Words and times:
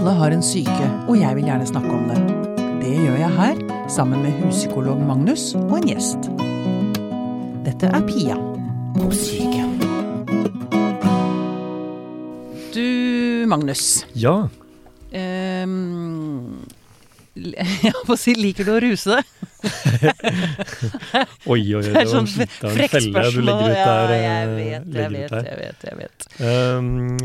Alle 0.00 0.14
har 0.16 0.32
en 0.32 0.40
syke, 0.40 0.86
og 1.12 1.18
jeg 1.20 1.36
vil 1.36 1.44
gjerne 1.44 1.66
snakke 1.68 1.90
om 1.92 2.06
det. 2.08 2.20
Det 2.80 2.92
gjør 3.02 3.18
jeg 3.20 3.32
her, 3.36 3.58
sammen 3.92 4.22
med 4.24 4.32
huspsykolog 4.38 5.02
Magnus 5.04 5.42
og 5.58 5.74
en 5.76 5.90
gjest. 5.90 6.28
Dette 7.66 7.90
er 7.90 8.06
Pia 8.08 8.38
på 8.94 9.10
syke. 9.12 9.66
Du, 12.72 13.44
Magnus. 13.52 14.06
Ja. 14.16 14.48
Um, 15.12 16.64
jeg 17.84 17.92
får 18.08 18.22
si, 18.24 18.38
liker 18.40 18.70
du 18.70 18.78
å 18.78 18.80
ruse 18.86 19.18
deg? 19.18 19.29
oi, 21.50 21.60
oi, 21.60 21.80
oi, 21.80 21.82
det 21.82 21.92
var 21.94 22.08
sånn 22.10 22.26
en, 22.26 22.50
det 22.50 22.62
var 22.62 22.80
en 22.80 22.92
felle 22.92 23.22
du 23.34 23.40
legger 23.44 23.66
ut 23.66 23.76
der. 23.76 24.12
Ja, 24.12 24.16
jeg 24.16 24.48
eh, 24.48 24.54
vet, 24.56 24.88
jeg 24.96 25.12
vet, 25.14 25.34
jeg 25.34 25.58
vet. 25.60 25.86
Jeg 25.90 25.98
vet. 26.00 26.26
Um, 26.40 27.16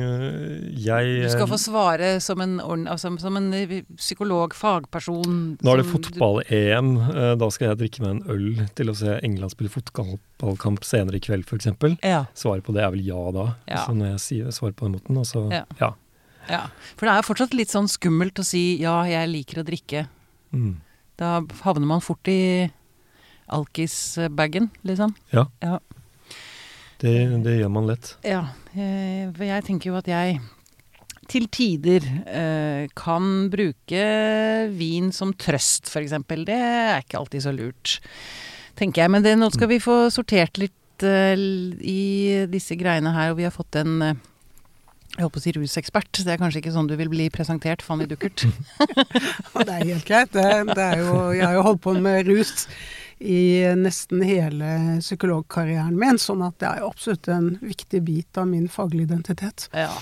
jeg 0.86 1.16
Du 1.26 1.30
skal 1.34 1.50
få 1.52 1.60
svare 1.62 2.12
som 2.24 2.44
en, 2.46 2.56
altså, 2.92 3.12
som 3.22 3.40
en 3.40 3.50
eh, 3.58 3.76
psykolog, 4.00 4.56
fagperson. 4.58 5.42
Nå 5.62 5.74
er 5.76 5.82
det 5.84 5.88
fotball-EM. 5.92 6.94
eh, 7.12 7.34
Da 7.42 7.52
skal 7.54 7.72
jeg 7.72 7.82
drikke 7.84 8.06
meg 8.06 8.16
en 8.16 8.24
øl 8.36 8.48
til 8.78 8.92
å 8.92 8.98
se 8.98 9.20
England 9.26 9.56
spille 9.56 9.72
fotballkamp 9.74 10.86
senere 10.88 11.20
i 11.20 11.24
kveld, 11.24 11.46
f.eks. 11.50 11.72
Ja, 12.06 12.26
Svaret 12.38 12.66
på 12.68 12.76
det 12.76 12.84
er 12.86 12.92
vel 12.96 13.06
ja 13.06 13.22
da, 13.36 13.52
Ja. 13.68 13.82
altså 13.82 13.98
når 13.98 14.14
jeg 14.16 14.24
sier, 14.26 14.56
svarer 14.56 14.76
på 14.78 14.88
den 14.90 14.98
måten. 15.00 15.22
Altså, 15.22 15.46
Ja. 15.54 15.64
ja. 15.82 15.94
ja. 16.50 16.64
For 16.96 17.08
det 17.10 17.16
er 17.18 17.28
fortsatt 17.28 17.56
litt 17.58 17.74
sånn 17.74 17.90
skummelt 17.92 18.40
å 18.42 18.46
si 18.48 18.66
ja, 18.82 19.02
jeg 19.10 19.32
liker 19.32 19.62
å 19.64 19.68
drikke. 19.68 20.08
Mm. 20.56 20.76
Da 21.20 21.40
havner 21.64 21.88
man 21.88 22.04
fort 22.04 22.28
i 22.28 22.72
alkisbagen, 23.46 24.72
liksom. 24.88 25.14
ja. 25.32 25.48
Ja. 25.64 25.80
Det, 27.02 27.14
det 27.44 27.58
gjør 27.60 27.72
man 27.76 27.90
lett. 27.90 28.14
Ja, 28.26 28.48
eh, 28.72 29.28
for 29.36 29.44
jeg 29.44 29.66
tenker 29.68 29.92
jo 29.92 29.98
at 30.00 30.08
jeg 30.10 30.40
til 31.30 31.48
tider 31.54 32.06
eh, 32.30 32.86
kan 32.98 33.50
bruke 33.54 34.06
vin 34.74 35.12
som 35.14 35.34
trøst, 35.34 35.90
f.eks. 35.92 36.16
Det 36.48 36.56
er 36.56 37.04
ikke 37.04 37.20
alltid 37.20 37.46
så 37.46 37.54
lurt, 37.56 37.98
tenker 38.80 39.04
jeg. 39.04 39.14
Men 39.14 39.26
det, 39.26 39.36
nå 39.40 39.50
skal 39.54 39.70
vi 39.74 39.82
få 39.84 40.06
sortert 40.14 40.60
litt 40.62 41.06
eh, 41.06 41.36
i 41.36 42.46
disse 42.52 42.78
greiene 42.80 43.14
her, 43.16 43.34
og 43.34 43.42
vi 43.42 43.48
har 43.48 43.56
fått 43.56 43.82
en 43.82 44.00
jeg 45.16 45.24
holdt 45.24 45.36
på 45.38 45.40
å 45.40 45.46
si 45.46 45.54
rusekspert. 45.56 46.20
Det 46.28 46.34
er 46.34 46.40
kanskje 46.42 46.60
ikke 46.62 46.74
sånn 46.76 46.90
du 46.90 46.96
vil 47.00 47.12
bli 47.12 47.30
presentert, 47.34 47.84
Fanny 47.86 48.08
Duckert. 48.10 48.46
Ja, 49.56 49.64
det 49.64 49.72
er 49.72 49.86
helt 49.94 50.08
greit. 50.08 50.34
Det, 50.36 50.46
det 50.76 50.84
er 50.84 51.00
jo, 51.00 51.16
jeg 51.32 51.46
har 51.48 51.56
jo 51.56 51.64
holdt 51.70 51.82
på 51.86 51.94
med 52.04 52.28
rus 52.28 52.68
i 53.24 53.64
nesten 53.80 54.20
hele 54.28 55.00
psykologkarrieren 55.00 55.96
min, 55.96 56.20
sånn 56.20 56.44
at 56.44 56.58
det 56.60 56.68
er 56.68 56.82
jo 56.84 56.90
absolutt 56.92 57.30
en 57.32 57.54
viktig 57.64 58.02
bit 58.04 58.40
av 58.42 58.50
min 58.52 58.68
faglige 58.72 59.08
identitet. 59.08 59.70
Ja. 59.72 59.94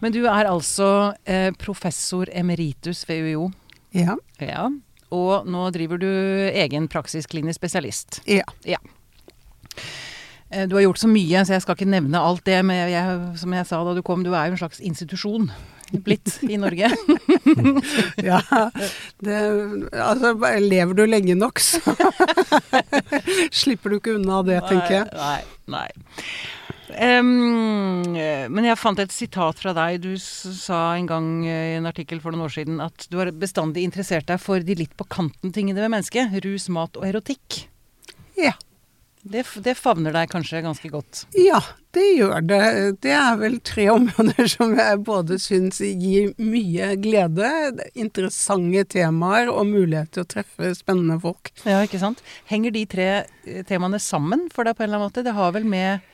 Men 0.00 0.16
du 0.16 0.22
er 0.24 0.48
altså 0.48 0.88
eh, 1.28 1.50
professor 1.60 2.30
emeritus 2.32 3.04
ved 3.08 3.28
UiO. 3.28 3.50
Ja. 3.92 4.16
Ja. 4.40 4.70
Og 5.12 5.48
nå 5.48 5.68
driver 5.76 6.00
du 6.00 6.08
egen 6.08 6.88
praksis 6.88 7.28
klinisk 7.28 7.60
spesialist. 7.60 8.22
ja. 8.28 8.48
Eh, 8.64 8.80
Du 10.48 10.78
har 10.78 10.86
gjort 10.86 11.00
så 11.02 11.08
mye, 11.10 11.42
så 11.44 11.52
jeg 11.56 11.64
skal 11.64 11.76
ikke 11.76 11.90
nevne 11.92 12.20
alt 12.24 12.44
det. 12.48 12.60
Men 12.64 12.88
jeg, 12.88 13.18
som 13.36 13.52
jeg 13.52 13.68
sa 13.68 13.82
da 13.84 13.92
du 13.96 14.00
kom, 14.06 14.22
du 14.24 14.32
er 14.32 14.48
jo 14.48 14.56
en 14.56 14.62
slags 14.62 14.80
institusjon 14.80 15.50
blitt 15.92 16.38
i 16.42 16.58
Norge. 16.60 16.90
ja. 18.30 18.40
Det, 19.18 19.38
altså, 19.92 20.34
lever 20.60 20.94
du 20.94 21.04
lenge 21.08 21.36
nok, 21.38 21.60
så 21.62 21.80
slipper 23.62 23.92
du 23.92 23.98
ikke 23.98 24.16
unna 24.18 24.42
det, 24.46 24.60
tenker 24.68 25.00
jeg. 25.00 25.10
Nei, 25.16 25.40
nei. 25.78 25.88
Eh, 26.98 27.22
men 27.22 28.64
jeg 28.64 28.80
fant 28.80 29.00
et 29.00 29.14
sitat 29.14 29.60
fra 29.60 29.74
deg. 29.76 30.00
Du 30.04 30.12
sa 30.20 30.82
en 30.96 31.08
gang 31.08 31.32
eh, 31.46 31.74
i 31.74 31.80
en 31.80 31.88
artikkel 31.90 32.22
for 32.24 32.34
noen 32.34 32.48
år 32.48 32.54
siden 32.58 32.80
at 32.84 33.08
du 33.12 33.18
har 33.20 33.32
bestandig 33.36 33.84
interessert 33.86 34.28
deg 34.30 34.40
for 34.42 34.64
de 34.64 34.78
litt 34.78 34.96
på 34.98 35.08
kanten-tingene 35.08 35.80
ved 35.80 35.92
mennesket. 35.96 36.40
Rus, 36.44 36.70
mat 36.72 36.98
og 37.00 37.08
erotikk. 37.08 37.64
Ja. 38.38 38.54
Det, 39.28 39.44
det 39.64 39.74
favner 39.78 40.14
deg 40.14 40.30
kanskje 40.32 40.62
ganske 40.64 40.90
godt. 40.92 41.24
Ja, 41.36 41.60
det 41.96 42.06
gjør 42.16 42.44
det. 42.48 42.60
Det 43.04 43.14
er 43.16 43.38
vel 43.40 43.58
tre 43.64 43.88
områder 43.92 44.48
som 44.50 44.74
jeg 44.78 45.00
både 45.06 45.38
syns 45.42 45.80
gir 45.84 46.32
mye 46.40 46.92
glede, 47.02 47.50
interessante 47.98 48.84
temaer 48.96 49.50
og 49.52 49.66
mulighet 49.70 50.14
til 50.16 50.24
å 50.24 50.30
treffe 50.36 50.72
spennende 50.78 51.18
folk. 51.22 51.52
Ja, 51.68 51.82
ikke 51.84 52.00
sant? 52.02 52.22
Henger 52.50 52.74
de 52.76 52.84
tre 52.88 53.08
eh, 53.18 53.64
temaene 53.68 54.00
sammen 54.02 54.48
for 54.54 54.68
deg 54.68 54.78
på 54.78 54.84
en 54.84 54.90
eller 54.90 55.02
annen 55.02 55.12
måte? 55.12 55.26
Det 55.26 55.36
har 55.36 55.52
vel 55.56 55.68
med 55.68 56.06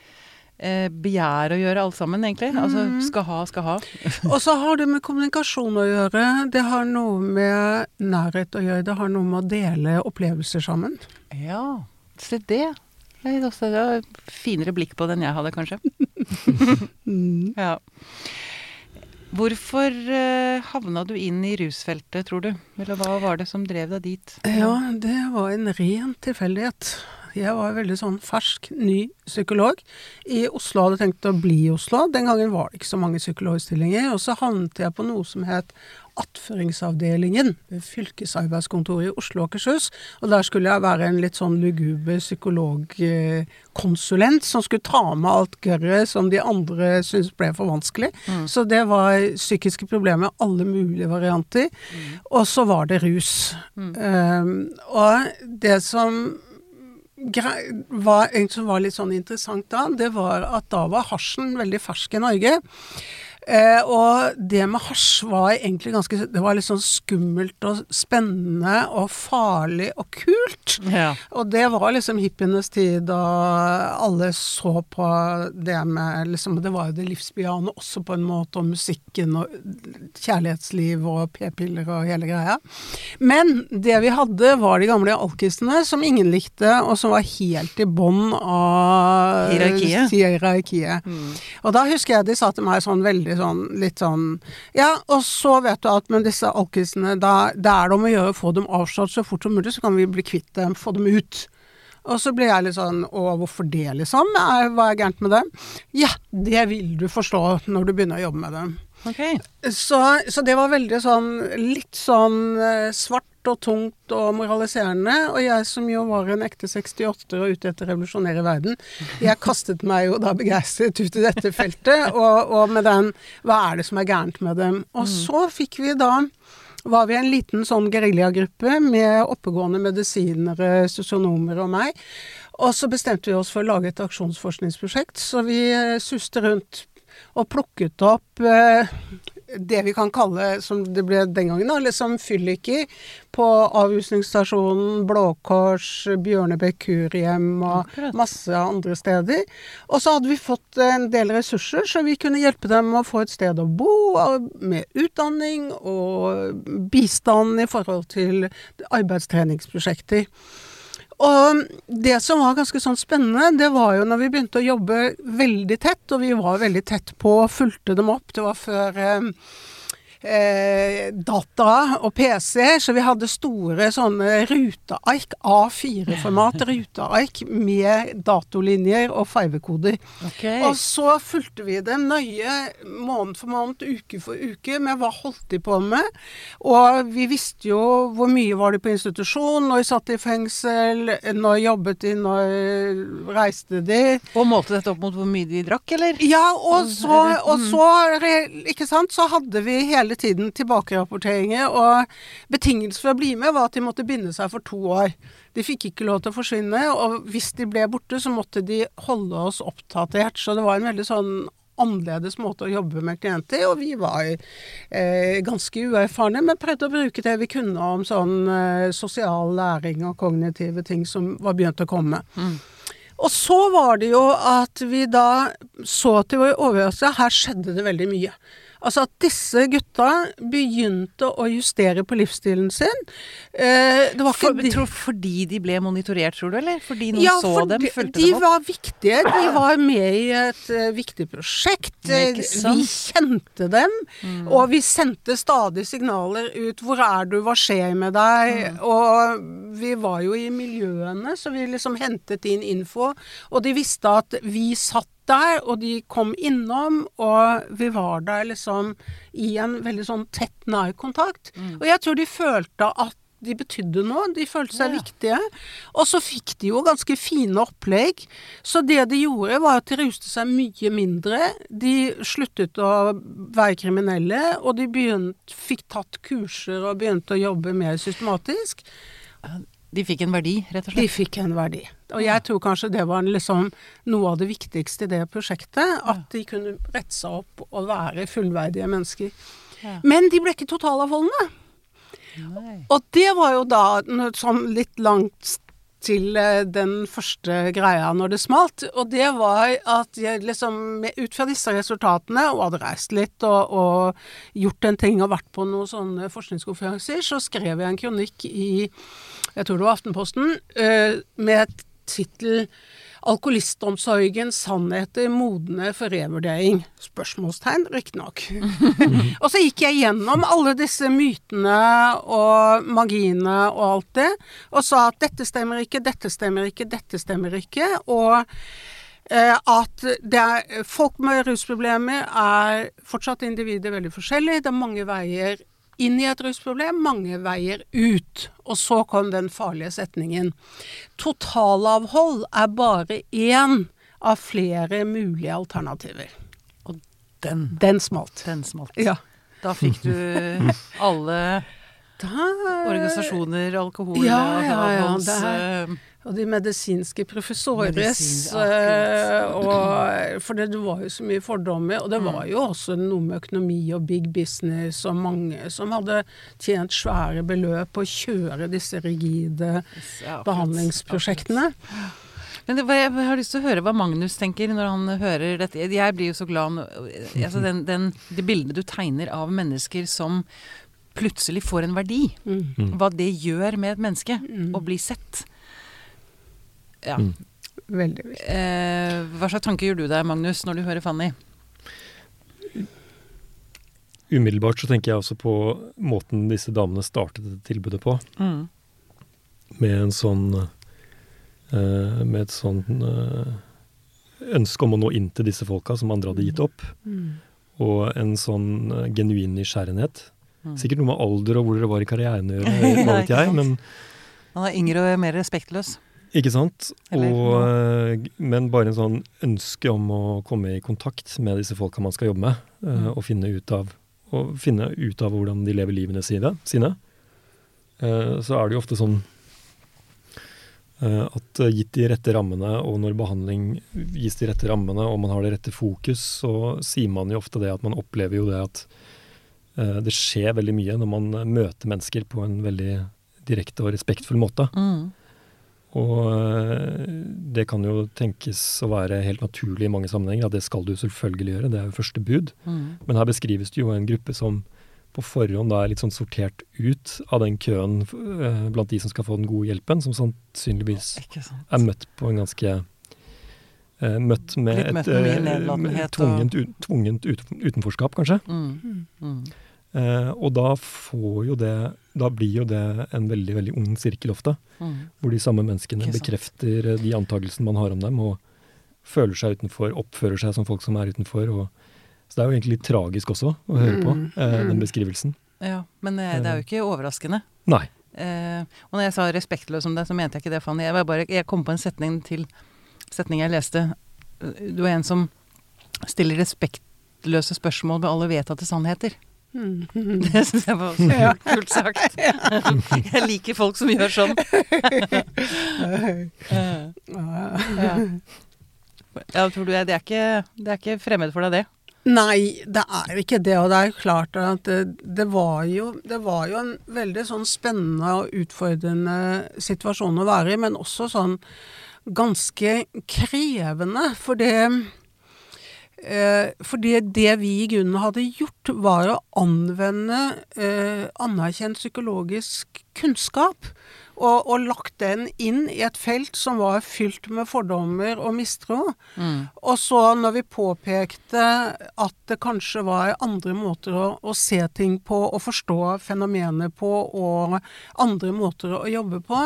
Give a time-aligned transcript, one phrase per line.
[0.58, 2.52] eh, begjær å gjøre alt sammen, egentlig?
[2.58, 3.76] Altså skal ha, skal ha.
[4.32, 6.24] Og så har det med kommunikasjon å gjøre.
[6.54, 8.86] Det har noe med nærhet å gjøre.
[8.86, 10.98] Det har noe med å dele opplevelser sammen.
[11.34, 11.84] Ja,
[12.20, 12.66] se det.
[13.24, 15.80] Det var også det er finere blikk på det enn jeg hadde, kanskje.
[17.58, 17.78] Ja.
[19.34, 22.52] Hvorfor eh, havna du inn i rusfeltet, tror du?
[22.78, 24.34] Eller hva var det som drev deg dit?
[24.46, 26.92] Ja, det var en ren tilfeldighet.
[27.34, 29.80] Jeg var veldig sånn fersk, ny psykolog.
[30.30, 32.04] I Oslo hadde tenkt å bli i Oslo.
[32.14, 34.12] Den gangen var det ikke så mange psykologstillinger.
[34.14, 35.74] Og så havnet jeg på noe som het
[36.20, 39.84] Attføringsavdelingen ved fylkesarbeidskontoret i Oslo og Akershus.
[40.22, 45.56] Og der skulle jeg være en litt sånn luguber psykologkonsulent som skulle ta med alt
[45.64, 48.10] gørret som de andre syntes ble for vanskelig.
[48.46, 51.68] Så det var psykiske problemer, alle mulige varianter.
[52.30, 53.54] Og så var det rus.
[53.74, 56.38] Um, og det som
[57.88, 62.14] var, som var litt sånn interessant da, det var at da var hasjen veldig fersk
[62.14, 62.58] i Norge.
[63.44, 68.86] Eh, og det med hasj var egentlig ganske Det var litt sånn skummelt og spennende
[68.88, 70.78] og farlig og kult.
[70.88, 71.10] Ja.
[71.36, 75.08] Og det var liksom hippienes tid, og alle så på
[75.52, 79.52] det med liksom, Det var jo det livsbejaende også på en måte, og musikken og
[80.24, 82.56] kjærlighetsliv og p-piller og hele greia.
[83.20, 87.80] Men det vi hadde, var de gamle alkisene som ingen likte, og som var helt
[87.80, 90.10] i bånn av Hierarkiet.
[90.14, 91.12] hierarkiet.
[91.62, 94.28] Og da husker jeg de sa til meg sånn veldig sånn litt sånn
[94.76, 98.12] Ja, og så vet du at med disse alkisene, da, da er det om å
[98.12, 100.76] gjøre å få dem avslått så fort som mulig, så kan vi bli kvitt dem,
[100.78, 101.44] få dem ut.
[102.04, 104.34] Og så ble jeg litt sånn Å, hvorfor det, liksom?
[104.36, 105.44] Er, hva er gærent med det?
[105.96, 108.74] Ja, det vil du forstå når du begynner å jobbe med dem.
[109.08, 109.38] Okay.
[109.72, 110.00] Så,
[110.32, 111.30] så det var veldig sånn
[111.60, 115.14] litt sånn eh, svart og tungt og moraliserende.
[115.32, 118.76] Og jeg som jo var en ekte 68 og ute etter å revolusjonere verden,
[119.22, 123.12] jeg kastet meg jo da begeistret ut i dette feltet, og, og med den
[123.46, 124.82] Hva er det som er gærent med dem?
[124.96, 126.24] Og så fikk vi da
[126.84, 132.02] var vi en liten sånn geriljagruppe med oppegående medisinere, sosionomer og meg.
[132.60, 135.62] Og så bestemte vi oss for å lage et aksjonsforskningsprosjekt, så vi
[136.02, 136.84] suste rundt
[137.38, 138.90] og plukket opp eh,
[139.58, 142.86] det vi kan kalle, som det ble den gangen, da, liksom fylliker
[143.34, 143.46] på
[143.80, 148.16] avrusningsstasjonen, Blå Kors, Bjørnebekk kurhjem og Akkurat.
[148.16, 149.42] masse andre steder.
[149.88, 153.08] Og så hadde vi fått en del ressurser, så vi kunne hjelpe dem med å
[153.08, 153.90] få et sted å bo,
[154.60, 156.62] med utdanning og
[156.92, 158.48] bistand i forhold til
[158.90, 160.28] arbeidstreningsprosjekter.
[161.22, 165.14] Og det som var ganske sånn spennende, det var jo når vi begynte å jobbe
[165.22, 168.34] veldig tett, og vi var veldig tett på og fulgte dem opp.
[168.34, 169.30] Det var før eh,
[170.24, 179.28] eh, data og PC, så vi hadde store sånne ruteark, A4-format ruteark med datolinjer og
[179.30, 179.98] farvekoder.
[180.30, 180.62] Okay.
[180.64, 185.44] Og så fulgte vi dem nøye måned for måned, uke for uke, med hva holdt
[185.52, 186.08] de på med.
[186.64, 187.82] Og vi visste jo
[188.16, 193.34] hvor mye var de på institusjon, når de satt i fengsel, når jobbet de, når
[193.34, 194.02] reiste de.
[194.34, 196.20] Og målte dette opp mot hvor mye de drakk, eller?
[196.24, 197.88] Ja, og så, og så
[198.70, 202.10] ikke sant, så hadde vi hele tiden tilbakerapporteringer, og
[202.52, 205.14] betingelsen for å bli med var at de måtte binde seg for to år.
[205.54, 208.84] De fikk ikke lov til å forsvinne, og hvis de ble borte, så måtte de
[209.08, 210.40] holde oss oppdatert.
[210.40, 211.30] Så det var en veldig sånn
[211.80, 216.92] annerledes måte å jobbe med klienter, og vi var eh, ganske uerfarne, men prøvde å
[216.92, 221.82] bruke det vi kunne om sånn eh, sosial læring og kognitive ting som var begynt
[221.82, 222.22] å komme.
[223.24, 225.50] Og så var det jo at vi da
[225.86, 228.32] så til vår overraskelse her skjedde det veldig mye.
[228.84, 230.08] Altså at disse gutta
[230.52, 233.00] begynte å justere på livsstilen sin.
[233.54, 236.82] Eh, det var ikke For, de- tror, fordi de ble monitorert, tror du, eller?
[236.84, 238.44] Fordi noen ja, så for dem, de, fulgte de dem opp?
[238.44, 239.22] var viktige.
[239.24, 241.96] De var med i et eh, viktig prosjekt.
[242.10, 242.36] Eh?
[242.36, 243.96] Vi kjente dem,
[244.50, 246.82] og vi sendte stadig signaler ut.
[246.84, 247.38] 'Hvor er du?
[247.46, 249.40] Hva skjer med deg?' Og
[249.80, 253.12] vi var jo i miljøene, så vi liksom hentet inn info.
[253.50, 258.44] Og de visste at vi satt der, og de kom innom, og vi var der
[258.50, 258.94] liksom
[259.34, 261.52] i en veldig sånn tett nærkontakt.
[261.80, 265.00] Og jeg tror de følte at de betydde noe, de følte seg Ja.
[265.02, 265.38] viktige.
[265.94, 268.22] Og så fikk de jo ganske fine opplegg.
[268.64, 271.52] Så det de gjorde, var at de ruste seg mye mindre.
[271.68, 273.12] De sluttet å
[273.52, 278.80] være kriminelle, og de begynt, fikk tatt kurser og begynte å jobbe mer systematisk.
[279.94, 281.02] De fikk en verdi, rett og slett?
[281.02, 281.82] De fikk en verdi.
[282.14, 283.68] Og jeg tror kanskje det var liksom
[284.10, 286.00] noe av det viktigste i det prosjektet.
[286.02, 289.30] At de kunne rette seg opp og være fullverdige mennesker.
[289.84, 289.98] Ja.
[290.06, 291.50] Men de ble ikke totalavholdende.
[292.34, 292.78] Nei.
[292.90, 293.84] Og det var jo da
[294.34, 295.58] sånn litt langt
[296.04, 298.84] til eh, den første greia når det smalt.
[298.92, 303.72] Og det var at jeg liksom ut fra disse resultatene, og hadde reist litt og,
[303.72, 308.48] og gjort en ting og vært på noen sånne forskningskonferanser, så skrev jeg en kronikk
[308.48, 308.68] i
[309.54, 312.66] jeg tror det var Aftenposten, eh, med tittel
[313.24, 316.82] 'Alkoholistomsorgen sannheter modne for revurdering'.
[317.00, 318.42] Spørsmålstegn, riktignok.
[319.42, 321.78] og så gikk jeg gjennom alle disse mytene
[322.20, 324.28] og magiene og alt det,
[324.76, 327.88] og sa at dette stemmer ikke, dette stemmer ikke, dette stemmer ikke.
[328.12, 328.44] Og
[329.30, 334.66] eh, at det er, folk med rusproblemer er fortsatt individer veldig forskjellige.
[334.66, 335.64] Det er mange veier
[335.98, 338.48] inn i et rusproblem, mange veier ut.
[338.64, 340.52] Og så kom den farlige setningen.
[341.20, 343.84] Totalavhold er bare én
[344.24, 346.32] av flere mulige alternativer.
[347.44, 348.42] Den, Den smalt.
[348.46, 348.94] den smalt.
[348.96, 349.18] Ja.
[349.62, 350.12] Da fikk du
[351.00, 351.40] alle
[352.24, 352.28] Da,
[352.86, 355.86] organisasjoner, alkohol Ja, ja, ja,
[356.24, 357.92] Og de medisinske professores.
[357.94, 362.00] Medisin, eh, og, for det, det var jo så mye fordommer.
[362.00, 366.22] Og det var jo også noe med økonomi og big business og mange som hadde
[366.64, 369.82] tjent svære beløp på å kjøre disse rigide
[370.24, 371.70] ja, behandlingsprosjektene.
[372.64, 375.82] Men det, jeg har lyst til å høre hva Magnus tenker når han hører dette.
[375.84, 377.10] Jeg blir jo så glad når-
[377.44, 380.44] altså den, den, Det bildet du tegner av mennesker som
[381.14, 382.34] plutselig får en verdi.
[382.48, 382.96] Mm.
[382.98, 384.72] Hva det gjør med et menneske Mm.
[384.72, 385.44] å bli sett.
[387.06, 387.18] Ja.
[387.20, 387.32] Mm.
[387.84, 388.46] Veldig viktig.
[388.48, 391.32] Eh, hva slags tanker gjør du deg, Magnus, når du hører Fanny?
[394.32, 395.52] Umiddelbart så tenker jeg også på
[396.00, 398.16] måten disse damene startet dette tilbudet på.
[398.40, 398.64] Mm.
[399.82, 403.52] Med en sånn eh, Med et sånn eh,
[404.54, 406.82] ønske om å nå inn til disse folka som andre hadde gitt opp.
[407.04, 407.36] Mm.
[407.84, 410.26] Og en sånn eh, genuin nysgjerrighet.
[410.64, 410.74] Mm.
[410.80, 413.52] Sikkert noe med alder og hvor dere var i karrieren å gjøre, hva vet jeg.
[413.52, 413.60] sant.
[413.60, 413.76] Men
[414.56, 415.96] Han er yngre og mer respektløs.
[416.34, 416.88] Ikke sant?
[417.14, 422.02] Og, eh, men bare en sånn ønske om å komme i kontakt med disse folka
[422.02, 423.16] man skal jobbe med, eh, Mm.
[423.16, 423.92] og finne ut av,
[424.32, 426.56] og finne ut av hvordan de lever livene sine.
[426.64, 426.96] sine.
[428.00, 429.22] Eh, Så er det jo ofte sånn
[431.04, 433.80] at gitt de rette rammene, og når behandling
[434.14, 437.60] gis de rette rammene, og man har det rette fokus, så sier man jo ofte
[437.60, 438.86] det at man opplever jo det at
[439.76, 443.06] det skjer veldig mye når man møter mennesker på en veldig
[443.44, 444.70] direkte og respektfull måte.
[444.72, 445.12] Mm.
[445.94, 447.04] Og eh,
[447.54, 450.94] det kan jo tenkes å være helt naturlig i mange sammenhenger, at det skal du
[450.98, 452.50] selvfølgelig gjøre, det er jo første bud.
[452.66, 452.80] Mm.
[453.06, 454.64] Men her beskrives det jo en gruppe som
[455.14, 459.12] på forhånd da er litt sånn sortert ut av den køen eh, blant de som
[459.12, 461.12] skal få den gode hjelpen, som sannsynligvis
[461.70, 462.72] er møtt på en ganske
[464.02, 468.40] eh, Møtt med møtt et med eh, og- tvungent, tvungent utenforskap, kanskje.
[468.50, 469.06] Mm.
[469.22, 469.38] Mm.
[469.94, 471.74] Eh, og da får jo det
[472.18, 474.56] Da blir jo det en veldig, veldig ond sirkel ofte.
[474.80, 474.96] Mm.
[475.22, 478.38] Hvor de samme menneskene bekrefter eh, de antakelsene man har om dem, og
[479.04, 481.50] føler seg utenfor, oppfører seg som folk som er utenfor.
[481.52, 481.90] Og,
[482.28, 484.84] så det er jo egentlig litt tragisk også å høre på, Mm, eh, den mm.
[484.86, 485.34] beskrivelsen.
[485.64, 487.42] Ja, men eh, det er jo ikke overraskende.
[487.70, 487.84] Nei.
[488.14, 490.84] Eh, og når jeg sa 'respektløs' om det, så mente jeg ikke det, Fanny.
[490.84, 492.46] Jeg, bare, jeg kom på en setning til
[493.10, 493.94] setning jeg leste.
[494.40, 495.28] Du er en som
[496.06, 499.14] stiller respektløse spørsmål ved alle vedtatte sannheter.
[499.54, 499.86] Mm.
[500.24, 502.16] Det syns jeg var så kult sagt.
[502.18, 504.34] Jeg liker folk som gjør sånn.
[506.50, 506.90] Eh,
[507.84, 507.94] ja.
[509.30, 510.26] Ja, tror du det, er ikke,
[510.58, 511.64] det er ikke fremmed for deg, det?
[512.04, 513.54] Nei, det er ikke det.
[513.62, 517.24] Og det er jo klart at det, det, var, jo, det var jo en veldig
[517.30, 519.16] sånn spennende og utfordrende
[519.62, 521.38] situasjon å være i, men også sånn
[522.04, 524.10] ganske krevende.
[524.20, 524.52] For det
[526.04, 530.20] eh, fordi det vi i grunnen hadde gjort, var å anvende
[530.56, 533.72] eh, anerkjent psykologisk kunnskap.
[534.14, 538.94] Og, og lagt den inn i et felt som var fylt med fordommer og mistro.
[539.18, 539.48] Mm.
[539.62, 541.44] Og så når vi påpekte
[541.74, 546.90] at det kanskje var andre måter å, å se ting på og forstå fenomenet på,
[547.14, 547.58] og
[548.00, 549.40] andre måter å jobbe på,